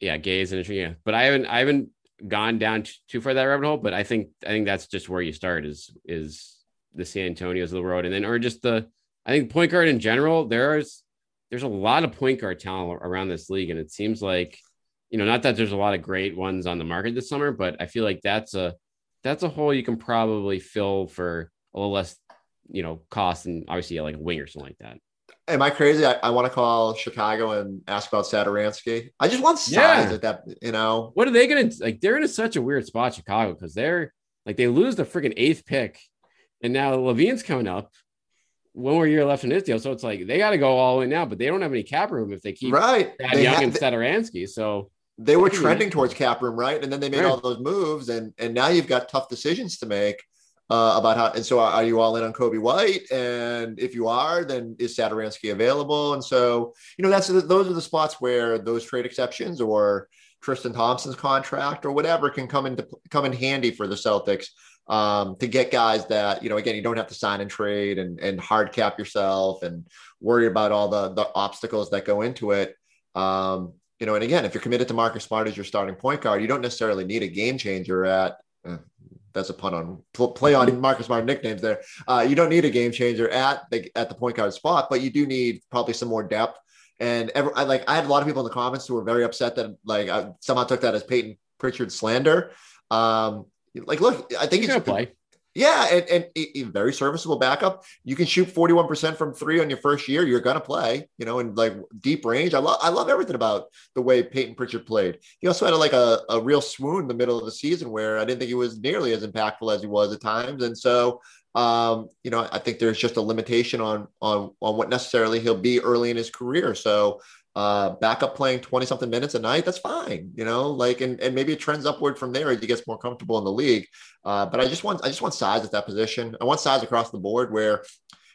[0.00, 0.82] yeah, Gay is an interesting.
[0.82, 1.90] Yeah, but I haven't I haven't
[2.26, 3.76] gone down too far that rabbit hole.
[3.76, 6.58] But I think I think that's just where you start is is
[6.94, 8.88] the San Antonio's of the world, and then or just the
[9.24, 10.46] I think point guard in general.
[10.46, 11.02] There's
[11.50, 14.58] there's a lot of point guard talent around this league, and it seems like
[15.10, 17.52] you know not that there's a lot of great ones on the market this summer,
[17.52, 18.74] but I feel like that's a
[19.22, 22.16] that's a hole you can probably fill for a little less
[22.72, 24.98] you know cost and obviously like a wing or something like that.
[25.48, 26.04] Am I crazy?
[26.04, 29.10] I, I want to call Chicago and ask about Satoransky.
[29.18, 30.12] I just want size yeah.
[30.12, 31.10] at that, you know.
[31.14, 32.00] What are they gonna like?
[32.00, 34.12] They're in a, such a weird spot, Chicago, because they're
[34.46, 36.00] like they lose the freaking eighth pick,
[36.62, 37.92] and now LaVine's coming up.
[38.74, 41.02] One more year left in his deal, so it's like they got to go all
[41.02, 43.12] in now, but they don't have any cap room if they keep right.
[43.20, 44.48] Thad Young have, and Satoransky.
[44.48, 46.82] So they were trending towards cap room, right?
[46.82, 47.26] And then they made right.
[47.26, 50.22] all those moves, and and now you've got tough decisions to make
[50.72, 51.30] uh, about how.
[51.32, 53.10] And so, are you all in on Coby White?
[53.10, 56.14] And if you are, then is Satoransky available?
[56.14, 60.08] And so, you know, that's those are the spots where those trade exceptions or
[60.40, 64.46] Tristan Thompson's contract or whatever can come into come in handy for the Celtics
[64.88, 67.98] um, to get guys that you know again you don't have to sign and trade
[67.98, 69.86] and and hard cap yourself and
[70.20, 72.74] worry about all the the obstacles that go into it.
[73.14, 76.22] Um, you know, and again, if you're committed to Marcus Smart as your starting point
[76.22, 78.38] guard, you don't necessarily need a game changer at.
[79.34, 80.02] That's a pun on
[80.34, 81.80] play on Marcus Smart nicknames there.
[82.06, 85.00] Uh, you don't need a game changer at the at the point guard spot, but
[85.00, 86.58] you do need probably some more depth.
[87.00, 89.04] And every, I, like I had a lot of people in the comments who were
[89.04, 92.52] very upset that like I somehow took that as Payton Pritchard slander.
[92.90, 95.12] Um, like, look, I think he's gonna play.
[95.54, 97.84] Yeah, and, and a very serviceable backup.
[98.04, 100.26] You can shoot 41% from three on your first year.
[100.26, 102.54] You're gonna play, you know, in like deep range.
[102.54, 105.18] I love I love everything about the way Payton Pritchard played.
[105.40, 107.90] He also had a, like a, a real swoon in the middle of the season
[107.90, 110.62] where I didn't think he was nearly as impactful as he was at times.
[110.62, 111.20] And so
[111.54, 115.56] um, you know, I think there's just a limitation on on on what necessarily he'll
[115.56, 116.74] be early in his career.
[116.74, 117.20] So
[117.54, 121.34] uh, backup playing 20 something minutes a night, that's fine, you know, like, and, and
[121.34, 123.86] maybe it trends upward from there as he gets more comfortable in the league.
[124.24, 126.36] Uh, but I just want, I just want size at that position.
[126.40, 127.84] I want size across the board where,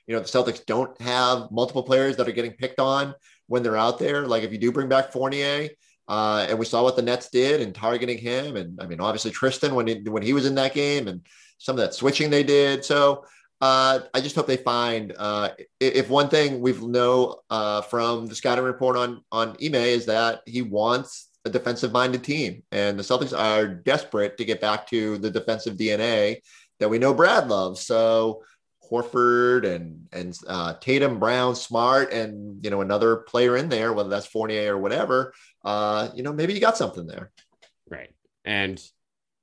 [0.05, 3.15] you know, the Celtics don't have multiple players that are getting picked on
[3.47, 4.27] when they're out there.
[4.27, 5.69] Like if you do bring back Fournier,
[6.07, 8.55] uh, and we saw what the Nets did in targeting him.
[8.55, 11.25] And I mean, obviously Tristan when he, when he was in that game and
[11.57, 12.85] some of that switching they did.
[12.85, 13.25] So
[13.59, 18.35] uh, I just hope they find uh, if one thing we've know uh, from the
[18.35, 23.03] scouting report on on Ime is that he wants a defensive minded team, and the
[23.03, 26.37] Celtics are desperate to get back to the defensive DNA
[26.79, 27.83] that we know Brad loves.
[27.85, 28.43] So
[28.91, 34.09] Horford and and uh, Tatum, Brown, Smart, and you know another player in there, whether
[34.09, 35.33] that's Fournier or whatever.
[35.65, 37.31] Uh, you know, maybe you got something there,
[37.89, 38.13] right?
[38.45, 38.79] And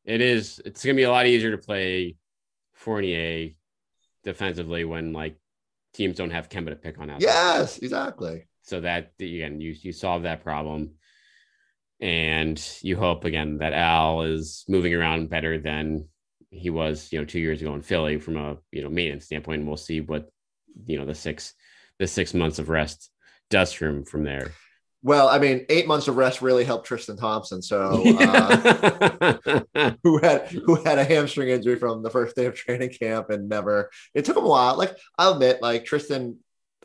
[0.05, 2.17] it is it's going to be a lot easier to play
[2.75, 3.51] Fournier
[4.25, 5.37] defensively when like
[5.93, 7.21] teams don't have Kemba to pick on out.
[7.21, 8.47] Yes, exactly.
[8.63, 10.93] So that again, you you solve that problem,
[12.01, 16.09] and you hope again that Al is moving around better than
[16.51, 19.61] he was, you know, two years ago in Philly from a you know maintenance standpoint.
[19.61, 20.31] And we'll see what
[20.87, 21.55] you know the six
[21.99, 23.11] the six months of rest
[23.51, 24.53] does for him from there.
[25.05, 27.61] Well, I mean, eight months of rest really helped Tristan Thompson.
[27.61, 29.61] So, uh,
[30.03, 33.47] who had who had a hamstring injury from the first day of training camp and
[33.47, 33.91] never.
[34.15, 34.79] It took him a while.
[34.79, 36.39] Like I'll admit, like Tristan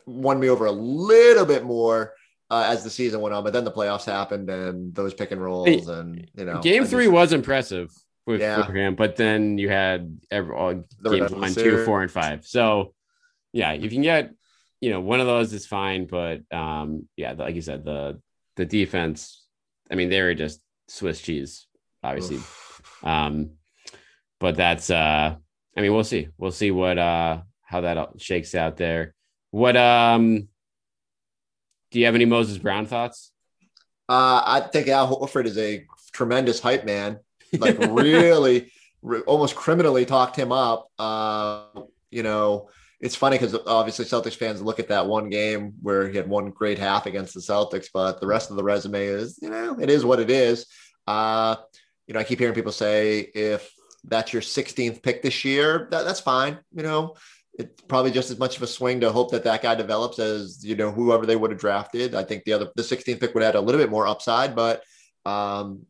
[0.04, 2.12] won me over a little bit more
[2.50, 5.42] uh, as the season went on, but then the playoffs happened and those pick and
[5.42, 6.60] rolls and you know.
[6.60, 7.90] Game three just, was impressive
[8.26, 8.58] with, yeah.
[8.58, 12.44] with, him, but then you had every all games one, two, four, and five.
[12.44, 12.92] So,
[13.54, 14.34] yeah, you can get
[14.80, 18.20] you know, one of those is fine, but um, yeah, like you said, the
[18.56, 19.44] the defense,
[19.90, 21.66] I mean, they were just Swiss cheese,
[22.02, 22.40] obviously.
[23.02, 23.50] um,
[24.38, 25.36] but that's uh
[25.76, 26.28] I mean, we'll see.
[26.38, 29.14] We'll see what uh how that shakes out there.
[29.50, 30.48] What um
[31.90, 33.32] do you have any Moses Brown thoughts?
[34.08, 37.20] Uh, I think Al Horford is a tremendous hype man.
[37.56, 40.88] Like really, re- almost criminally talked him up.
[40.98, 41.64] Uh,
[42.10, 46.16] you know, it's funny because obviously Celtics fans look at that one game where he
[46.16, 49.48] had one great half against the Celtics, but the rest of the resume is, you
[49.48, 50.66] know, it is what it is.
[51.06, 51.56] Uh,
[52.06, 53.72] you know, I keep hearing people say if
[54.04, 56.58] that's your 16th pick this year, that, that's fine.
[56.72, 57.14] You know,
[57.54, 60.64] it's probably just as much of a swing to hope that that guy develops as
[60.64, 62.14] you know whoever they would have drafted.
[62.14, 64.82] I think the other the 16th pick would add a little bit more upside, but
[65.24, 65.86] um,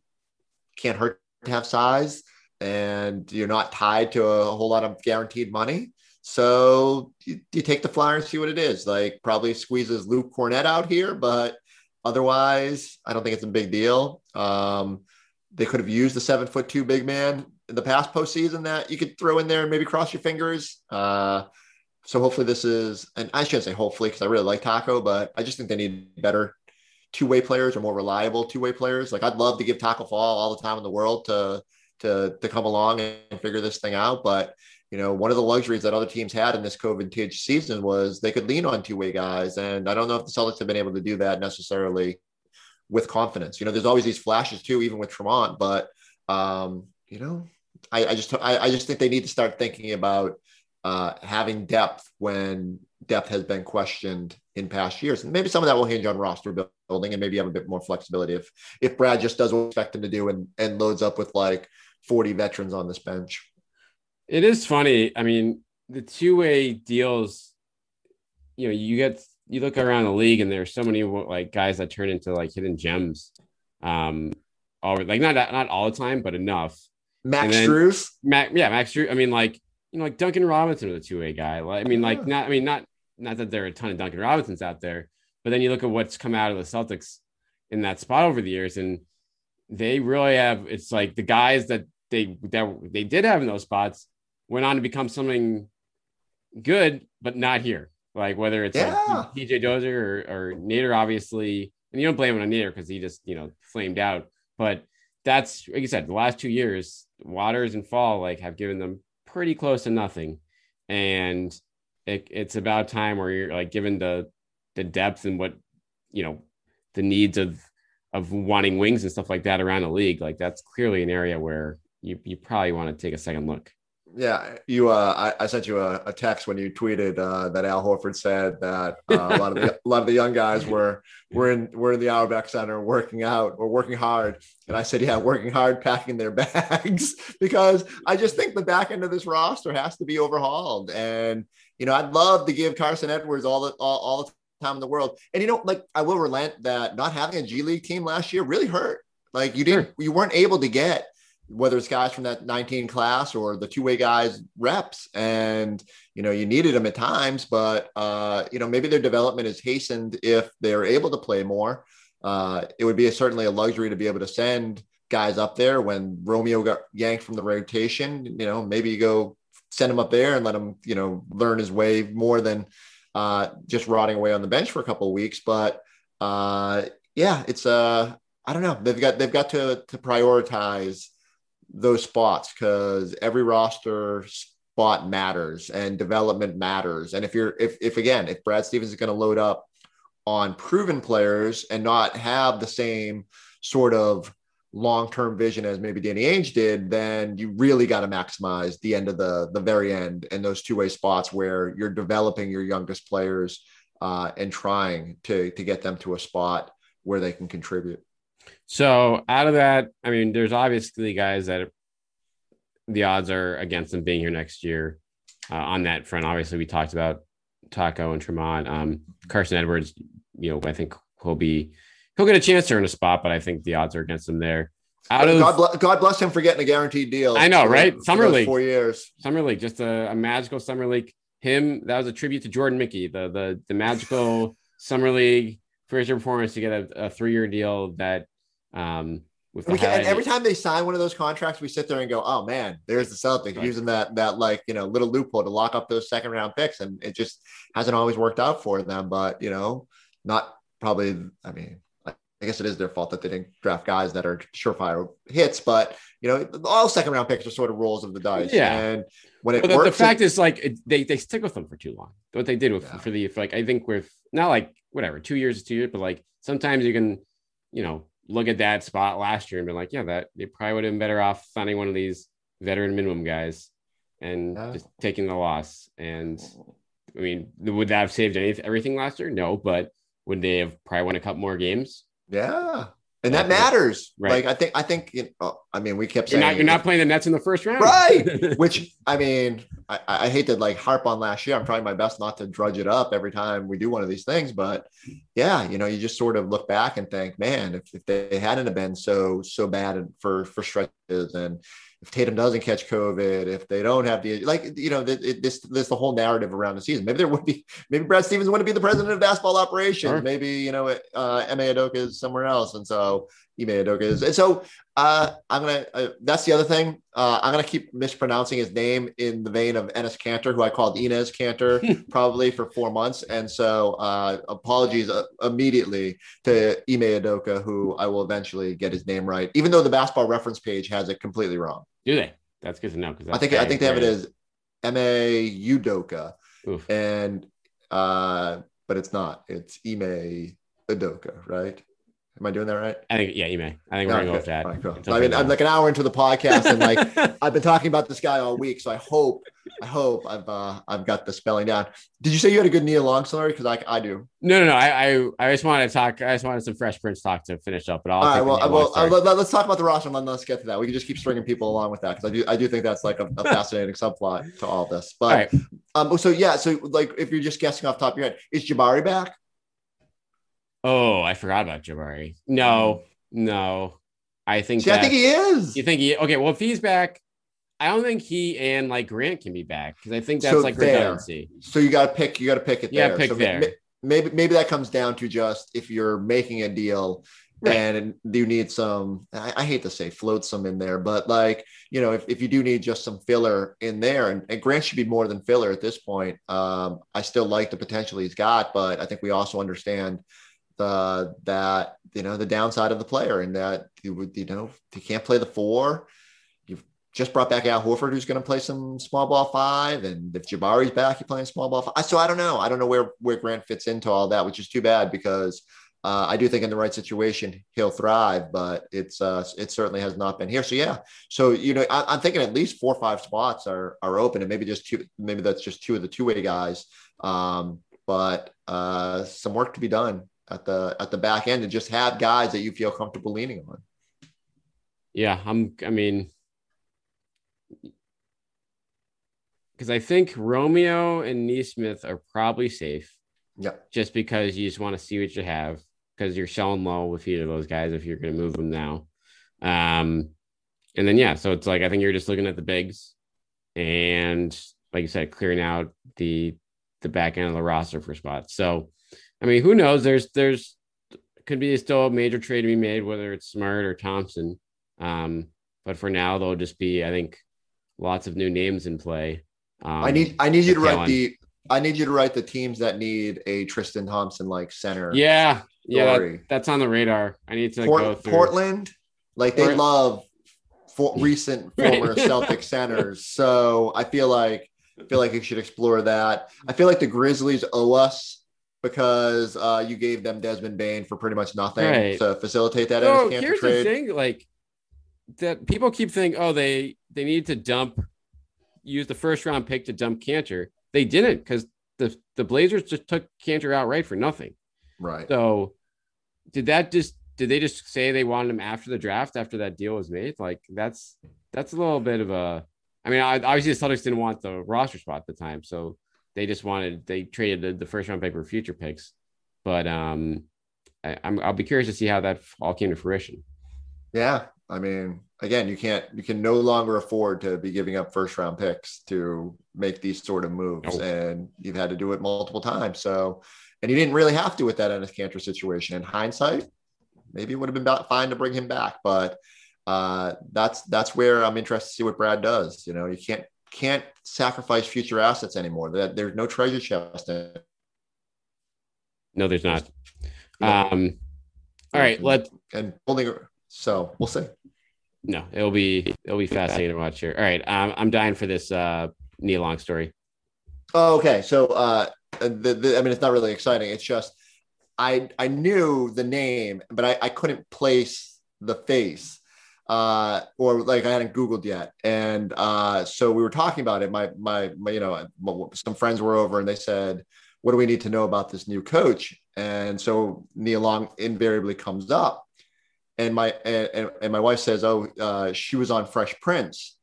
[0.77, 2.23] can't hurt to have size,
[2.61, 5.92] and you're not tied to a whole lot of guaranteed money.
[6.22, 8.87] So you, you take the flyer and see what it is.
[8.87, 11.56] Like probably squeezes Luke Kornet out here, but
[12.04, 14.22] otherwise, I don't think it's a big deal.
[14.35, 15.02] Um,
[15.52, 18.90] they could have used the seven foot two big man in the past postseason that
[18.90, 20.83] you could throw in there and maybe cross your fingers.
[20.90, 21.44] Uh,
[22.04, 25.33] so hopefully this is, and I shouldn't say hopefully because I really like Taco, but
[25.37, 26.56] I just think they need better
[27.12, 29.12] two way players or more reliable two way players.
[29.12, 31.62] Like I'd love to give Taco Fall all the time in the world to
[32.00, 34.54] to to come along and figure this thing out, but
[34.90, 38.20] you know, one of the luxuries that other teams had in this COVID season was
[38.20, 40.66] they could lean on two way guys, and I don't know if the Celtics have
[40.66, 42.18] been able to do that necessarily
[42.88, 43.61] with confidence.
[43.61, 45.88] You know, there's always these flashes too, even with Tremont, but
[46.29, 47.46] um, you know,
[47.92, 50.40] I, I just I, I, just think they need to start thinking about
[50.85, 55.68] uh, having depth when depth has been questioned in past years, and maybe some of
[55.68, 56.53] that will hinge on roster
[56.88, 58.50] building, and maybe have a bit more flexibility if
[58.81, 61.33] if Brad just does what we expect him to do and and loads up with
[61.35, 61.68] like
[62.09, 63.50] 40 veterans on this bench.
[64.31, 65.11] It is funny.
[65.16, 67.53] I mean, the two way deals,
[68.57, 71.79] you know, you get you look around the league and there's so many like guys
[71.79, 73.33] that turn into like hidden gems.
[73.83, 74.33] Um,
[74.85, 76.79] all like not not all the time, but enough
[77.25, 78.11] Max Strus.
[78.23, 79.11] Mac, yeah, Max Strus.
[79.11, 81.59] I mean, like you know, like Duncan Robinson was a two way guy.
[81.59, 82.47] Like, I mean, like not.
[82.47, 82.85] I mean, not
[83.19, 85.09] not that there are a ton of Duncan Robinsons out there,
[85.43, 87.19] but then you look at what's come out of the Celtics
[87.69, 89.01] in that spot over the years, and
[89.69, 90.66] they really have.
[90.69, 94.07] It's like the guys that they that they did have in those spots
[94.51, 95.69] went on to become something
[96.61, 97.91] good, but not here.
[98.15, 98.93] Like whether it's yeah.
[99.09, 102.89] like PJ Dozier or, or Nader, obviously, and you don't blame him on Nader because
[102.89, 104.27] he just you know flamed out,
[104.59, 104.85] but
[105.25, 109.01] that's like you said, the last two years, Waters and Fall like have given them
[109.27, 110.39] pretty close to nothing,
[110.89, 111.55] and
[112.05, 114.29] it, it's about time where you're like given the
[114.75, 115.55] the depth and what
[116.11, 116.43] you know
[116.95, 117.61] the needs of
[118.13, 120.21] of wanting wings and stuff like that around the league.
[120.21, 123.71] Like that's clearly an area where you you probably want to take a second look.
[124.16, 124.88] Yeah, you.
[124.88, 128.16] Uh, I, I sent you a, a, text when you tweeted uh, that Al Horford
[128.16, 131.51] said that uh, a lot of the, a lot of the young guys were were
[131.51, 135.16] in were in the Auerbach Center working out or working hard, and I said, yeah,
[135.16, 139.73] working hard, packing their bags because I just think the back end of this roster
[139.73, 140.90] has to be overhauled.
[140.90, 141.44] And
[141.79, 144.81] you know, I'd love to give Carson Edwards all the all, all the time in
[144.81, 145.18] the world.
[145.35, 148.33] And you know, like I will relent that not having a G League team last
[148.33, 149.05] year really hurt.
[149.33, 151.07] Like you didn't, you weren't able to get
[151.51, 155.09] whether it's guys from that 19 class or the two-way guys reps.
[155.15, 155.83] And
[156.15, 159.61] you know you needed them at times but uh you know maybe their development is
[159.61, 161.85] hastened if they're able to play more.
[162.23, 165.57] Uh it would be a, certainly a luxury to be able to send guys up
[165.57, 168.25] there when romeo got yanked from the rotation.
[168.25, 169.37] You know maybe you go
[169.73, 172.67] send him up there and let him you know learn his way more than
[173.15, 175.41] uh just rotting away on the bench for a couple of weeks.
[175.45, 175.83] But
[176.21, 176.83] uh
[177.17, 178.15] yeah it's uh
[178.47, 178.79] I don't know.
[178.83, 181.07] They've got they've got to to prioritize
[181.72, 187.14] those spots because every roster spot matters and development matters.
[187.14, 189.66] And if you're if if again, if Brad Stevens is going to load up
[190.26, 193.24] on proven players and not have the same
[193.61, 194.33] sort of
[194.72, 199.09] long-term vision as maybe Danny Ainge did, then you really got to maximize the end
[199.09, 203.64] of the the very end and those two-way spots where you're developing your youngest players
[204.00, 206.70] uh, and trying to to get them to a spot
[207.02, 208.02] where they can contribute.
[208.70, 211.70] So out of that, I mean, there's obviously guys that
[212.87, 215.00] the odds are against them being here next year
[215.50, 216.24] uh, on that front.
[216.24, 217.22] Obviously, we talked about
[217.72, 218.68] Taco and Tremont.
[218.68, 219.92] Um, Carson Edwards,
[220.38, 221.72] you know, I think he'll be
[222.16, 224.28] he'll get a chance to earn a spot, but I think the odds are against
[224.28, 224.70] him there.
[225.11, 227.37] Out of, God, bless, God bless him for getting a guaranteed deal.
[227.37, 227.96] I know, right?
[227.96, 229.11] For, summer for league, four years.
[229.18, 231.12] Summer league, just a, a, magical summer league.
[231.40, 236.09] Him, that was a tribute to Jordan Mickey, the the the magical summer league first
[236.09, 238.26] year performance to get a, a three year deal that
[238.74, 242.00] um, with can, and every time they sign one of those contracts, we sit there
[242.00, 243.64] and go, "Oh man, there's the Celtics right.
[243.66, 246.79] using that that like you know little loophole to lock up those second round picks,"
[246.79, 247.42] and it just
[247.75, 249.08] hasn't always worked out for them.
[249.08, 249.88] But you know,
[250.25, 251.16] not probably.
[251.44, 254.40] I mean, I guess it is their fault that they didn't draft guys that are
[254.54, 255.58] surefire hits.
[255.58, 258.52] But you know, all second round picks are sort of rolls of the dice.
[258.52, 259.04] Yeah, and
[259.42, 261.54] when it but works, the, the fact it, is like it, they they stick with
[261.54, 262.12] them for too long.
[262.33, 262.98] What they did with yeah.
[262.98, 265.90] for the for like I think with not like whatever two years is two years,
[265.92, 267.18] but like sometimes you can
[267.73, 270.74] you know look at that spot last year and be like, yeah, that they probably
[270.74, 272.28] would have been better off finding one of these
[272.60, 273.70] veteran minimum guys
[274.20, 274.72] and yeah.
[274.72, 275.90] just taking the loss.
[275.98, 276.40] And
[277.16, 279.31] I mean, would that have saved anything, everything last year?
[279.31, 279.90] No, but
[280.26, 282.04] would they have probably won a couple more games?
[282.28, 282.87] Yeah.
[283.23, 284.14] And that matters.
[284.18, 284.44] Right.
[284.44, 286.64] Like I think I think you know, I mean we kept You're saying not you're
[286.64, 288.54] not playing the Nets in the first round, right.
[288.58, 291.56] Which I mean, I, I hate to like harp on last year.
[291.56, 294.08] I'm trying my best not to drudge it up every time we do one of
[294.08, 294.87] these things, but
[295.35, 298.38] yeah, you know, you just sort of look back and think, man, if, if they
[298.38, 301.62] hadn't have been so so bad for for stretches and
[302.03, 305.61] if Tatum doesn't catch COVID, if they don't have the like, you know, it, this
[305.61, 307.05] this the whole narrative around the season.
[307.05, 310.11] Maybe there would be, maybe Brad Stevens wouldn't be the president of basketball operations.
[310.11, 310.23] Sure.
[310.23, 313.29] Maybe you know, uh, Ime Adoka is somewhere else, and so
[313.61, 314.23] Ime Adoka is.
[314.23, 314.65] And so
[314.96, 315.87] uh, I'm gonna.
[315.92, 317.03] Uh, that's the other thing.
[317.15, 320.71] Uh, I'm gonna keep mispronouncing his name in the vein of Enes Kanter, who I
[320.71, 327.21] called Inez Kanter probably for four months, and so uh, apologies uh, immediately to Ime
[327.21, 330.88] Adoka, who I will eventually get his name right, even though the basketball reference page
[330.88, 331.85] has it completely wrong.
[332.05, 332.33] Do they?
[332.63, 333.13] That's good to know.
[333.13, 334.29] Because I think I think they have it as
[334.83, 336.35] M A Udoka,
[336.88, 337.46] and
[337.90, 339.44] uh, but it's not.
[339.48, 340.57] It's Ime
[340.88, 341.83] Adoka, right?
[342.41, 342.97] Am I doing that right?
[343.11, 343.77] I think yeah, you may.
[343.91, 344.25] I think we're Okay.
[344.25, 344.65] gonna go with that.
[344.65, 344.95] All right, cool.
[344.95, 347.88] Until I mean, I'm like an hour into the podcast, and like I've been talking
[347.88, 349.43] about this guy all week, so I hope,
[349.83, 351.88] I hope I've uh, I've got the spelling down.
[352.23, 353.53] Did you say you had a good Nia Long story?
[353.53, 354.27] Because I I do.
[354.41, 354.73] no, no, no.
[354.73, 356.23] I, I, I just wanted to talk.
[356.23, 358.05] I just wanted some Fresh Prince talk to finish up.
[358.05, 360.25] But I'll All right, well, well uh, let, us talk about the roster and then
[360.25, 360.81] let's get to that.
[360.81, 362.85] We can just keep stringing people along with that because I do I do think
[362.85, 365.15] that's like a, a fascinating subplot to all this.
[365.21, 365.63] But right.
[365.95, 368.38] um, so yeah, so like if you're just guessing off the top of your head,
[368.51, 369.35] is Jabari back?
[370.83, 372.37] Oh, I forgot about Jabari.
[372.46, 373.98] No, no.
[374.46, 374.83] I think.
[374.83, 375.76] See, I think he is.
[375.76, 376.16] You think he?
[376.16, 377.20] Okay, well, if he's back,
[377.78, 380.62] I don't think he and like Grant can be back because I think that's So
[380.62, 380.98] like there.
[380.98, 381.50] redundancy.
[381.60, 382.40] So you got to pick.
[382.40, 383.16] You got to pick it Yeah, there.
[383.16, 383.60] pick so there.
[383.60, 383.66] ma-
[384.02, 387.24] Maybe maybe that comes down to just if you're making a deal
[387.62, 387.76] Right.
[387.76, 389.26] and you need some.
[389.35, 392.40] I, I hate to say float some in there, but like you know, if, if
[392.40, 395.42] you do need just some filler in there, and, and Grant should be more than
[395.42, 396.38] filler at this point.
[396.48, 400.20] Um, I still like the potential he's got, but I think we also understand
[400.81, 404.70] the that you know the downside of the player and that you would you know
[404.92, 406.08] he can't play the four.
[406.66, 410.35] You've just brought back Al Horford, who's going to play some small ball five, and
[410.35, 412.04] if Jabari's back, you're playing small ball five.
[412.06, 412.58] So I don't know.
[412.58, 415.62] I don't know where where Grant fits into all that, which is too bad because
[416.02, 420.00] uh, I do think in the right situation he'll thrive, but it's uh, it certainly
[420.00, 420.62] has not been here.
[420.62, 423.98] So yeah, so you know I, I'm thinking at least four or five spots are
[424.00, 426.87] are open, and maybe just two, maybe that's just two of the two way guys.
[427.22, 431.73] Um, but uh, some work to be done at the at the back end, and
[431.73, 433.79] just have guys that you feel comfortable leaning on.
[435.13, 435.75] Yeah, I'm.
[435.85, 436.31] I mean,
[439.73, 443.15] because I think Romeo and Nesmith are probably safe,
[443.57, 445.81] Yeah, just because you just want to see what you have
[446.17, 448.69] because you're selling low with either of those guys if you're going to move them
[448.69, 449.07] now.
[449.63, 450.31] Um,
[450.94, 453.15] and then yeah, so it's like I think you're just looking at the bigs,
[453.75, 454.59] and
[454.92, 456.57] like you said, clearing out the
[457.01, 458.55] the back end of the roster for spots.
[458.55, 458.90] So,
[459.43, 460.03] I mean, who knows?
[460.05, 460.77] There's there's
[461.47, 464.61] could be still a major trade to be made, whether it's Smart or Thompson.
[465.01, 465.47] Um,
[465.85, 467.38] but for now, there'll just be, I think,
[467.99, 469.45] lots of new names in play.
[469.83, 471.35] Um, I need I need you to write the
[471.71, 475.11] I need you to write the teams that need a Tristan Thompson like center.
[475.15, 477.37] yeah, yeah, that- that's on the radar.
[477.49, 478.33] I need to Port- go through.
[478.33, 478.91] Portland,
[479.37, 480.25] like they Port- love
[480.97, 483.27] for recent former Celtic centers.
[483.27, 484.69] So I feel like
[485.01, 486.51] I feel like you should explore that.
[486.69, 488.40] I feel like the Grizzlies owe us
[488.83, 492.18] because uh, you gave them Desmond Bane for pretty much nothing Right.
[492.18, 494.46] to facilitate that So here's the thing, like
[495.38, 498.00] that people keep thinking, oh, they they need to dump,
[498.83, 500.66] use the first round pick to dump Kanter.
[500.92, 501.66] They didn't because
[501.98, 504.54] the the Blazers just took Kanter outright for nothing.
[504.98, 505.28] Right.
[505.28, 505.74] So
[506.50, 509.76] did that just did they just say they wanted him after the draft after that
[509.76, 510.35] deal was made?
[510.38, 511.16] Like that's
[511.52, 512.64] that's a little bit of a
[513.04, 515.96] I mean, I, obviously the Celtics didn't want the roster spot at the time, so
[516.41, 519.13] they just wanted they traded the, the first round pick for future picks.
[519.63, 520.45] But um
[521.05, 523.45] I, I'm I'll be curious to see how that all came to fruition.
[524.15, 524.47] Yeah.
[524.71, 528.38] I mean, again, you can't you can no longer afford to be giving up first
[528.38, 530.97] round picks to make these sort of moves.
[530.97, 531.03] Nope.
[531.03, 533.01] And you've had to do it multiple times.
[533.01, 533.43] So
[533.83, 535.95] and you didn't really have to with that Enes Kanter situation.
[535.95, 536.65] In hindsight,
[537.35, 538.97] maybe it would have been about fine to bring him back.
[539.05, 539.37] But
[539.87, 542.87] uh that's that's where I'm interested to see what Brad does.
[542.87, 545.90] You know, you can't can't sacrifice future assets anymore.
[545.90, 547.31] That there's no treasure chest.
[549.35, 549.88] No, there's not.
[550.60, 550.68] No.
[550.68, 551.18] Um
[551.92, 553.35] all right, let and holding
[553.68, 554.46] so we'll see.
[555.25, 557.35] no, it'll be it'll be fascinating to watch here.
[557.37, 559.08] All right, um, I'm dying for this uh
[559.40, 560.12] Nia Long story.
[560.94, 561.42] Oh, okay.
[561.42, 562.06] So, uh,
[562.40, 563.90] the, the, I mean, it's not really exciting.
[563.90, 564.33] It's just
[564.98, 569.40] I I knew the name, but I, I couldn't place the face.
[569.91, 571.95] Uh, or like I hadn't Googled yet.
[572.05, 574.11] And uh, so we were talking about it.
[574.13, 575.27] My, my, my, you know,
[575.75, 577.25] some friends were over and they said,
[577.63, 579.35] what do we need to know about this new coach?
[579.57, 582.47] And so Nia Long invariably comes up.
[583.19, 586.97] And my and, and my wife says, "Oh, uh, she was on Fresh Prince,"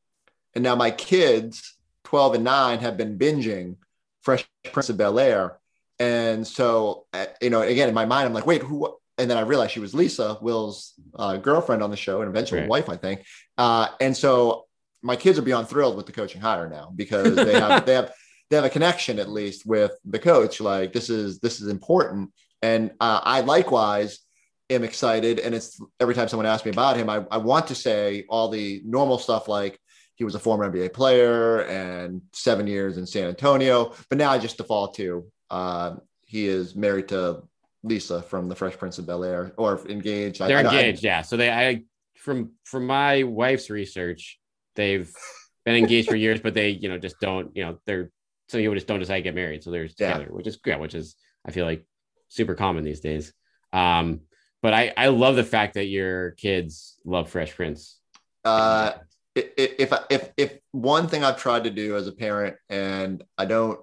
[0.56, 3.76] and now my kids, twelve and nine, have been binging
[4.24, 5.60] Fresh Prince of Bel Air,
[6.00, 9.38] and so uh, you know, again in my mind, I'm like, "Wait, who?" And then
[9.38, 12.70] I realized she was Lisa, Will's uh, girlfriend on the show and eventual right.
[12.70, 13.26] wife, I think.
[13.57, 14.65] Uh, and so
[15.01, 18.13] my kids are beyond thrilled with the coaching hire now because they have they have
[18.49, 20.61] they have a connection at least with the coach.
[20.61, 24.20] Like this is this is important, and uh, I likewise
[24.70, 25.39] am excited.
[25.39, 28.49] And it's every time someone asks me about him, I, I want to say all
[28.49, 29.80] the normal stuff like
[30.15, 34.39] he was a former NBA player and seven years in San Antonio, but now I
[34.39, 35.95] just default to uh,
[36.26, 37.43] he is married to
[37.88, 40.40] Lisa from the Fresh Prince of Bel Air or engaged.
[40.42, 41.22] They're I, engaged, I, yeah.
[41.22, 41.84] So they, I
[42.16, 44.40] from from my wife's research,
[44.76, 45.12] they've
[45.66, 48.12] been engaged for years, but they, you know, just don't, you know, they're
[48.50, 50.36] some people just don't decide to get married, so they're together, yeah.
[50.36, 51.16] which is yeah, which is
[51.46, 51.86] I feel like
[52.30, 53.34] super common these days.
[53.74, 54.22] Um,
[54.62, 58.00] but I I love the fact that your kids love Fresh Prince.
[58.46, 58.94] Uh,
[59.36, 63.80] if if if one thing I've tried to do as a parent, and I don't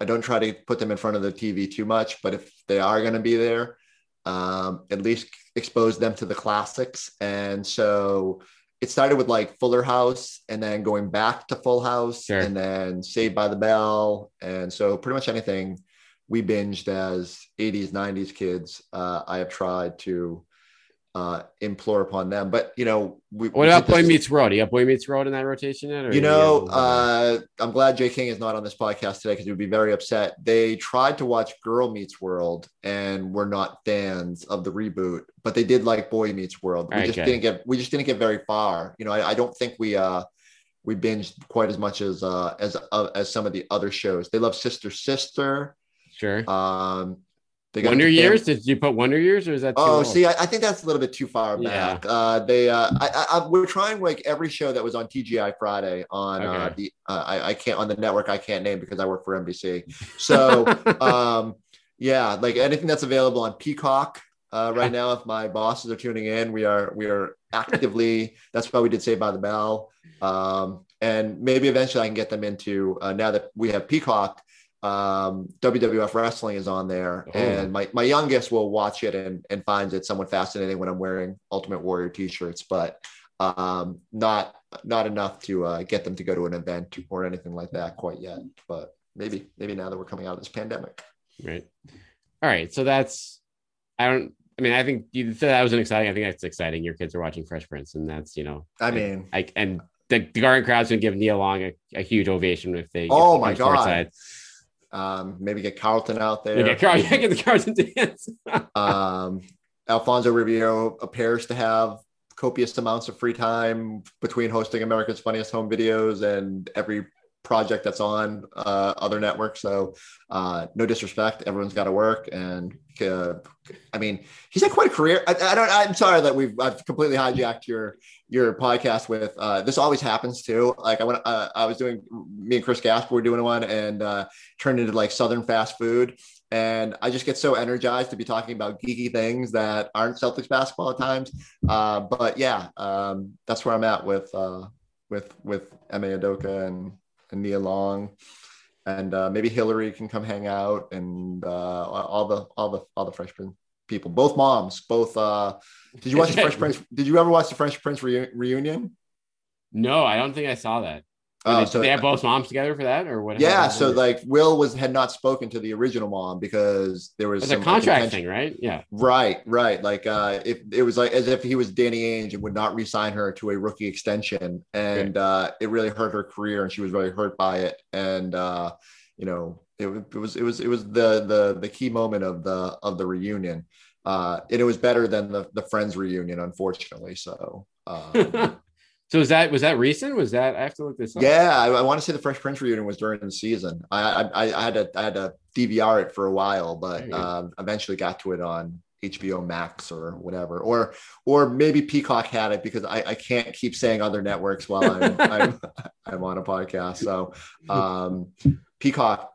[0.00, 2.50] I don't try to put them in front of the TV too much, but if
[2.68, 3.76] they are going to be there,
[4.24, 7.12] um, at least expose them to the classics.
[7.20, 8.42] And so
[8.80, 12.40] it started with like Fuller House and then going back to Full House sure.
[12.40, 14.30] and then Saved by the Bell.
[14.40, 15.78] And so pretty much anything
[16.28, 20.44] we binged as 80s, 90s kids, uh, I have tried to
[21.14, 22.50] uh, implore upon them.
[22.50, 24.52] But you know, we, what about Boy Meets World?
[24.52, 26.12] You got Boy Meets World in that rotation yet?
[26.12, 29.44] you know, you uh, I'm glad Jay King is not on this podcast today because
[29.44, 30.34] he would be very upset.
[30.42, 35.54] They tried to watch Girl Meets World and were not fans of the reboot, but
[35.54, 36.88] they did like Boy Meets World.
[36.90, 37.06] We okay.
[37.06, 38.94] just didn't get we just didn't get very far.
[38.98, 40.22] You know, I, I don't think we uh
[40.84, 44.28] we binged quite as much as uh as uh, as some of the other shows.
[44.30, 45.74] They love Sister Sister.
[46.12, 46.48] Sure.
[46.50, 47.18] Um,
[47.74, 48.44] they got Wonder Years?
[48.44, 49.74] Did you put Wonder Years, or is that?
[49.76, 50.06] oh, old?
[50.06, 52.04] see, I, I, think that's a little bit too far back.
[52.04, 52.10] Yeah.
[52.10, 56.04] Uh, they, uh, I, I, we're trying like every show that was on TGI Friday
[56.10, 56.56] on uh, okay.
[56.56, 58.30] uh, the, uh, I, I can't on the network.
[58.30, 59.84] I can't name because I work for NBC.
[60.18, 60.66] So,
[61.00, 61.56] um,
[61.98, 65.12] yeah, like anything that's available on Peacock uh, right now.
[65.12, 68.36] If my bosses are tuning in, we are we are actively.
[68.52, 69.90] that's why we did Saved by the Bell.
[70.22, 74.42] Um, and maybe eventually I can get them into uh, now that we have Peacock
[74.82, 77.38] um, WWF wrestling is on there, oh.
[77.38, 80.98] and my, my youngest will watch it and, and finds it somewhat fascinating when I'm
[80.98, 83.04] wearing Ultimate Warrior t-shirts, but
[83.40, 84.54] um, not
[84.84, 87.96] not enough to uh, get them to go to an event or anything like that
[87.96, 88.38] quite yet.
[88.66, 91.02] But maybe maybe now that we're coming out of this pandemic.
[91.42, 91.64] Right.
[92.42, 92.72] All right.
[92.72, 93.40] So that's
[93.98, 94.34] I don't.
[94.58, 96.10] I mean, I think you said that was an exciting.
[96.10, 96.82] I think that's exciting.
[96.82, 98.66] Your kids are watching Fresh Prince, and that's you know.
[98.80, 102.02] I mean, I, I and the, the Garden crowd's gonna give Nia Long a, a
[102.02, 103.08] huge ovation if they.
[103.08, 103.84] Oh my god!
[103.84, 104.10] Side.
[104.90, 106.66] Um, maybe get Carlton out there.
[106.66, 108.28] Yeah, Carl, yeah, get the Carlton dance.
[108.74, 109.40] um,
[109.88, 111.98] Alfonso Ribeiro appears to have
[112.36, 117.04] copious amounts of free time between hosting America's Funniest Home Videos and every
[117.42, 119.60] project that's on uh, other networks.
[119.60, 119.94] So,
[120.30, 122.28] uh, no disrespect, everyone's got to work.
[122.30, 123.34] And uh,
[123.92, 125.22] I mean, he's had quite a career.
[125.26, 125.70] I, I, don't.
[125.70, 127.96] I'm sorry that we've I've completely hijacked your
[128.28, 129.34] your podcast with.
[129.38, 130.74] Uh, this always happens too.
[130.78, 132.02] Like I went, uh, I was doing
[132.36, 136.18] me and Chris Gasper were doing one and uh, turned into like Southern fast food.
[136.50, 140.48] And I just get so energized to be talking about geeky things that aren't Celtics
[140.48, 141.30] basketball at times.
[141.68, 144.66] Uh, but yeah, um, that's where I'm at with uh,
[145.10, 146.92] with with emma adoka and
[147.30, 148.10] and Nia Long,
[148.86, 153.04] and uh, maybe Hillary can come hang out, and uh, all the all the all
[153.04, 153.54] the Fresh Prince
[153.88, 155.16] people, both moms, both.
[155.16, 155.56] Uh,
[156.00, 156.82] did you watch the Fresh Prince?
[156.92, 158.96] Did you ever watch the Fresh Prince reu- reunion?
[159.72, 161.02] No, I don't think I saw that.
[161.44, 163.38] Uh, they, so they have both moms together for that, or what?
[163.38, 167.44] Yeah, so like Will was had not spoken to the original mom because there was
[167.44, 168.56] it's a contract like, thing, right?
[168.58, 169.80] Yeah, right, right.
[169.80, 172.74] Like uh, if it was like as if he was Danny Ainge and would not
[172.74, 176.80] resign her to a rookie extension, and uh, it really hurt her career, and she
[176.80, 177.80] was really hurt by it.
[177.92, 178.72] And uh,
[179.16, 182.42] you know, it, it was it was it was the the the key moment of
[182.42, 183.66] the of the reunion,
[184.04, 187.14] uh, and it was better than the the Friends reunion, unfortunately.
[187.14, 187.66] So.
[187.86, 188.58] Um,
[189.10, 190.14] So was that was that recent?
[190.16, 191.22] Was that I have to look this up?
[191.22, 193.80] Yeah, I, I want to say the Fresh Prince reunion was during the season.
[193.90, 197.52] I I, I had to I had to DVR it for a while, but um,
[197.58, 202.62] eventually got to it on HBO Max or whatever, or or maybe Peacock had it
[202.62, 205.60] because I, I can't keep saying other networks while I'm I'm,
[206.04, 206.98] I'm on a podcast.
[206.98, 207.32] So
[207.70, 208.32] um,
[208.78, 209.32] Peacock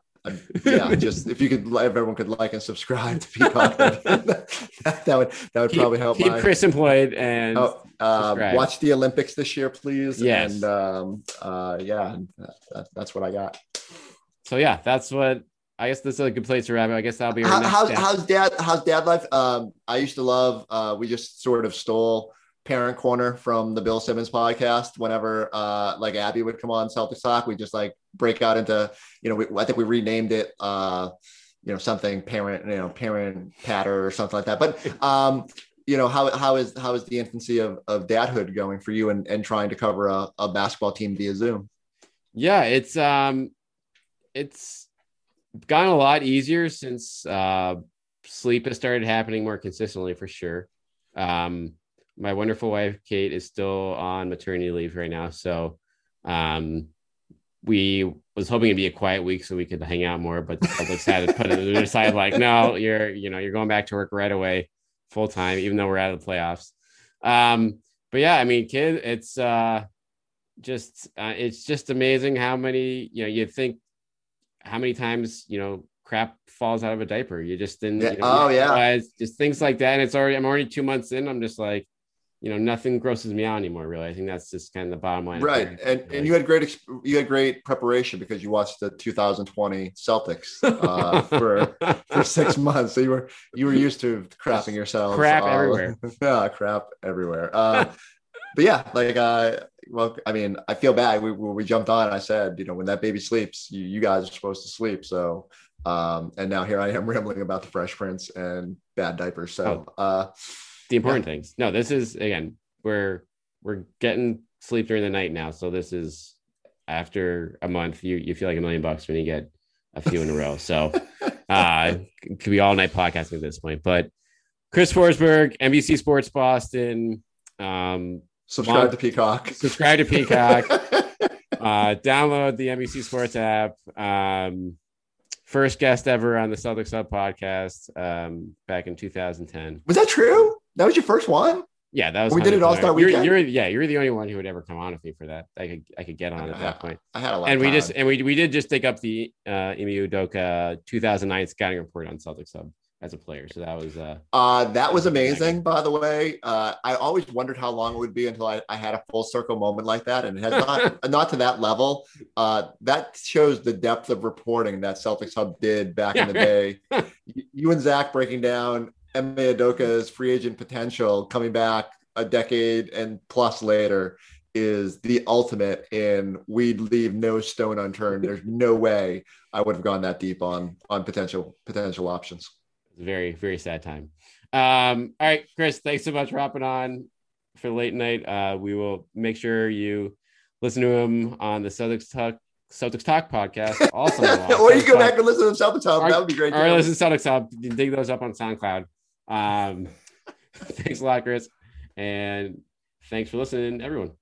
[0.64, 5.18] yeah, just if you could, if everyone could like and subscribe to Peacock, that, that
[5.18, 6.16] would that would keep, probably help.
[6.16, 10.20] Keep my, Chris employed and oh, uh, watch the Olympics this year, please.
[10.20, 10.54] Yes.
[10.54, 13.58] and um, uh, yeah, that, that's what I got.
[14.44, 15.44] so yeah, that's what
[15.78, 16.94] I guess this is a good place to wrap it.
[16.94, 17.98] I guess that'll be How, how's, step.
[17.98, 18.52] how's dad?
[18.58, 19.26] How's dad life?
[19.32, 20.66] Um, I used to love.
[20.70, 22.32] Uh, we just sort of stole
[22.64, 24.98] parent corner from the Bill Simmons podcast.
[24.98, 28.90] Whenever uh, like Abby would come on Celtics talk, we just like break out into
[29.22, 29.36] you know.
[29.36, 30.52] We, I think we renamed it.
[30.58, 31.10] Uh,
[31.64, 34.58] you know something parent you know parent patter or something like that.
[34.58, 35.46] But um,
[35.86, 39.10] you know how how is how is the infancy of of dadhood going for you
[39.10, 41.68] and and trying to cover a, a basketball team via Zoom?
[42.34, 43.50] yeah it's um
[44.34, 44.88] it's
[45.66, 47.76] gotten a lot easier since uh
[48.24, 50.68] sleep has started happening more consistently for sure
[51.16, 51.74] um
[52.18, 55.78] my wonderful wife kate is still on maternity leave right now so
[56.24, 56.88] um
[57.64, 60.60] we was hoping it'd be a quiet week so we could hang out more but
[60.60, 63.94] the had to put it aside like no you're you know you're going back to
[63.94, 64.68] work right away
[65.10, 66.72] full time even though we're out of the playoffs.
[67.22, 67.78] Um
[68.12, 69.84] but yeah i mean kid it's uh
[70.60, 73.78] just uh, it's just amazing how many you know you think
[74.60, 77.40] how many times you know crap falls out of a diaper.
[77.40, 78.98] You just didn't you know, Oh, yeah.
[79.18, 81.88] just things like that and it's already i'm already two months in i'm just like
[82.44, 84.98] you know nothing grosses me out anymore really i think that's just kind of the
[84.98, 88.80] bottom line Right, and and you had great you had great preparation because you watched
[88.80, 91.74] the 2020 Celtics uh, for
[92.12, 92.92] for six months.
[92.94, 95.14] So you were you were used to crapping yourself.
[95.16, 95.96] crap uh, everywhere.
[96.22, 97.50] yeah, crap everywhere.
[97.52, 97.86] Uh,
[98.54, 101.22] but yeah, like uh, well, I mean, I feel bad.
[101.22, 102.10] We we jumped on.
[102.10, 105.04] I said, you know, when that baby sleeps, you, you guys are supposed to sleep.
[105.04, 105.48] So,
[105.86, 109.52] um, and now here I am rambling about the Fresh Prince and bad diapers.
[109.54, 110.02] So, Oh.
[110.02, 110.26] uh,
[110.94, 111.54] the important things.
[111.58, 113.24] No this is again we're
[113.62, 115.50] we're getting sleep during the night now.
[115.50, 116.34] So this is
[116.86, 119.50] after a month you you feel like a million bucks when you get
[119.94, 120.56] a few in a row.
[120.56, 120.92] So
[121.48, 123.82] uh it could be all night podcasting at this point.
[123.82, 124.10] But
[124.72, 127.22] chris forsberg nbc sports boston
[127.58, 129.48] um subscribe to Peacock.
[129.48, 130.66] subscribe to peacock.
[131.54, 133.76] Uh download the nbc sports app.
[133.96, 134.76] Um
[135.44, 140.53] first guest ever on the celtics Hub podcast um back in 2010 Was that true?
[140.76, 141.62] That was your first one?
[141.94, 143.24] Yeah, that was We did it All-Star you're, Weekend?
[143.24, 145.46] You're, yeah, you're the only one who would ever come on with me for that.
[145.56, 146.98] I could I could get on at that point.
[147.14, 147.48] I had a lot.
[147.48, 147.74] And we time.
[147.74, 152.08] just and we we did just take up the uh Emi Udoka 2009 scouting report
[152.08, 153.46] on Celtics Hub as a player.
[153.52, 156.40] So that was uh Uh, that was amazing, by the way.
[156.42, 159.22] Uh, I always wondered how long it would be until I, I had a full
[159.22, 162.08] circle moment like that, and it has not not to that level.
[162.36, 166.80] Uh, that shows the depth of reporting that Celtics Hub did back in the day.
[167.54, 171.86] You and Zach breaking down Eme Adoka's free agent potential coming back
[172.16, 174.18] a decade and plus later
[174.54, 178.22] is the ultimate and we'd leave no stone unturned.
[178.22, 182.50] There's no way I would have gone that deep on on potential potential options.
[182.86, 184.10] it was a very very sad time.
[184.52, 187.06] Um all right, Chris, thanks so much for hopping on
[187.56, 188.28] for late night.
[188.28, 190.16] Uh we will make sure you
[190.62, 192.38] listen to him on the Celtics Talk
[192.70, 194.22] Celtics Talk podcast also.
[194.62, 196.54] or you go back and listen to the Celtics talk That would be great.
[196.54, 196.74] Or too.
[196.74, 198.84] listen to Celtics talk You can dig those up on SoundCloud.
[199.28, 199.88] Um,
[200.54, 201.48] thanks a lot, Chris.
[201.96, 202.62] And
[203.10, 204.12] thanks for listening, everyone.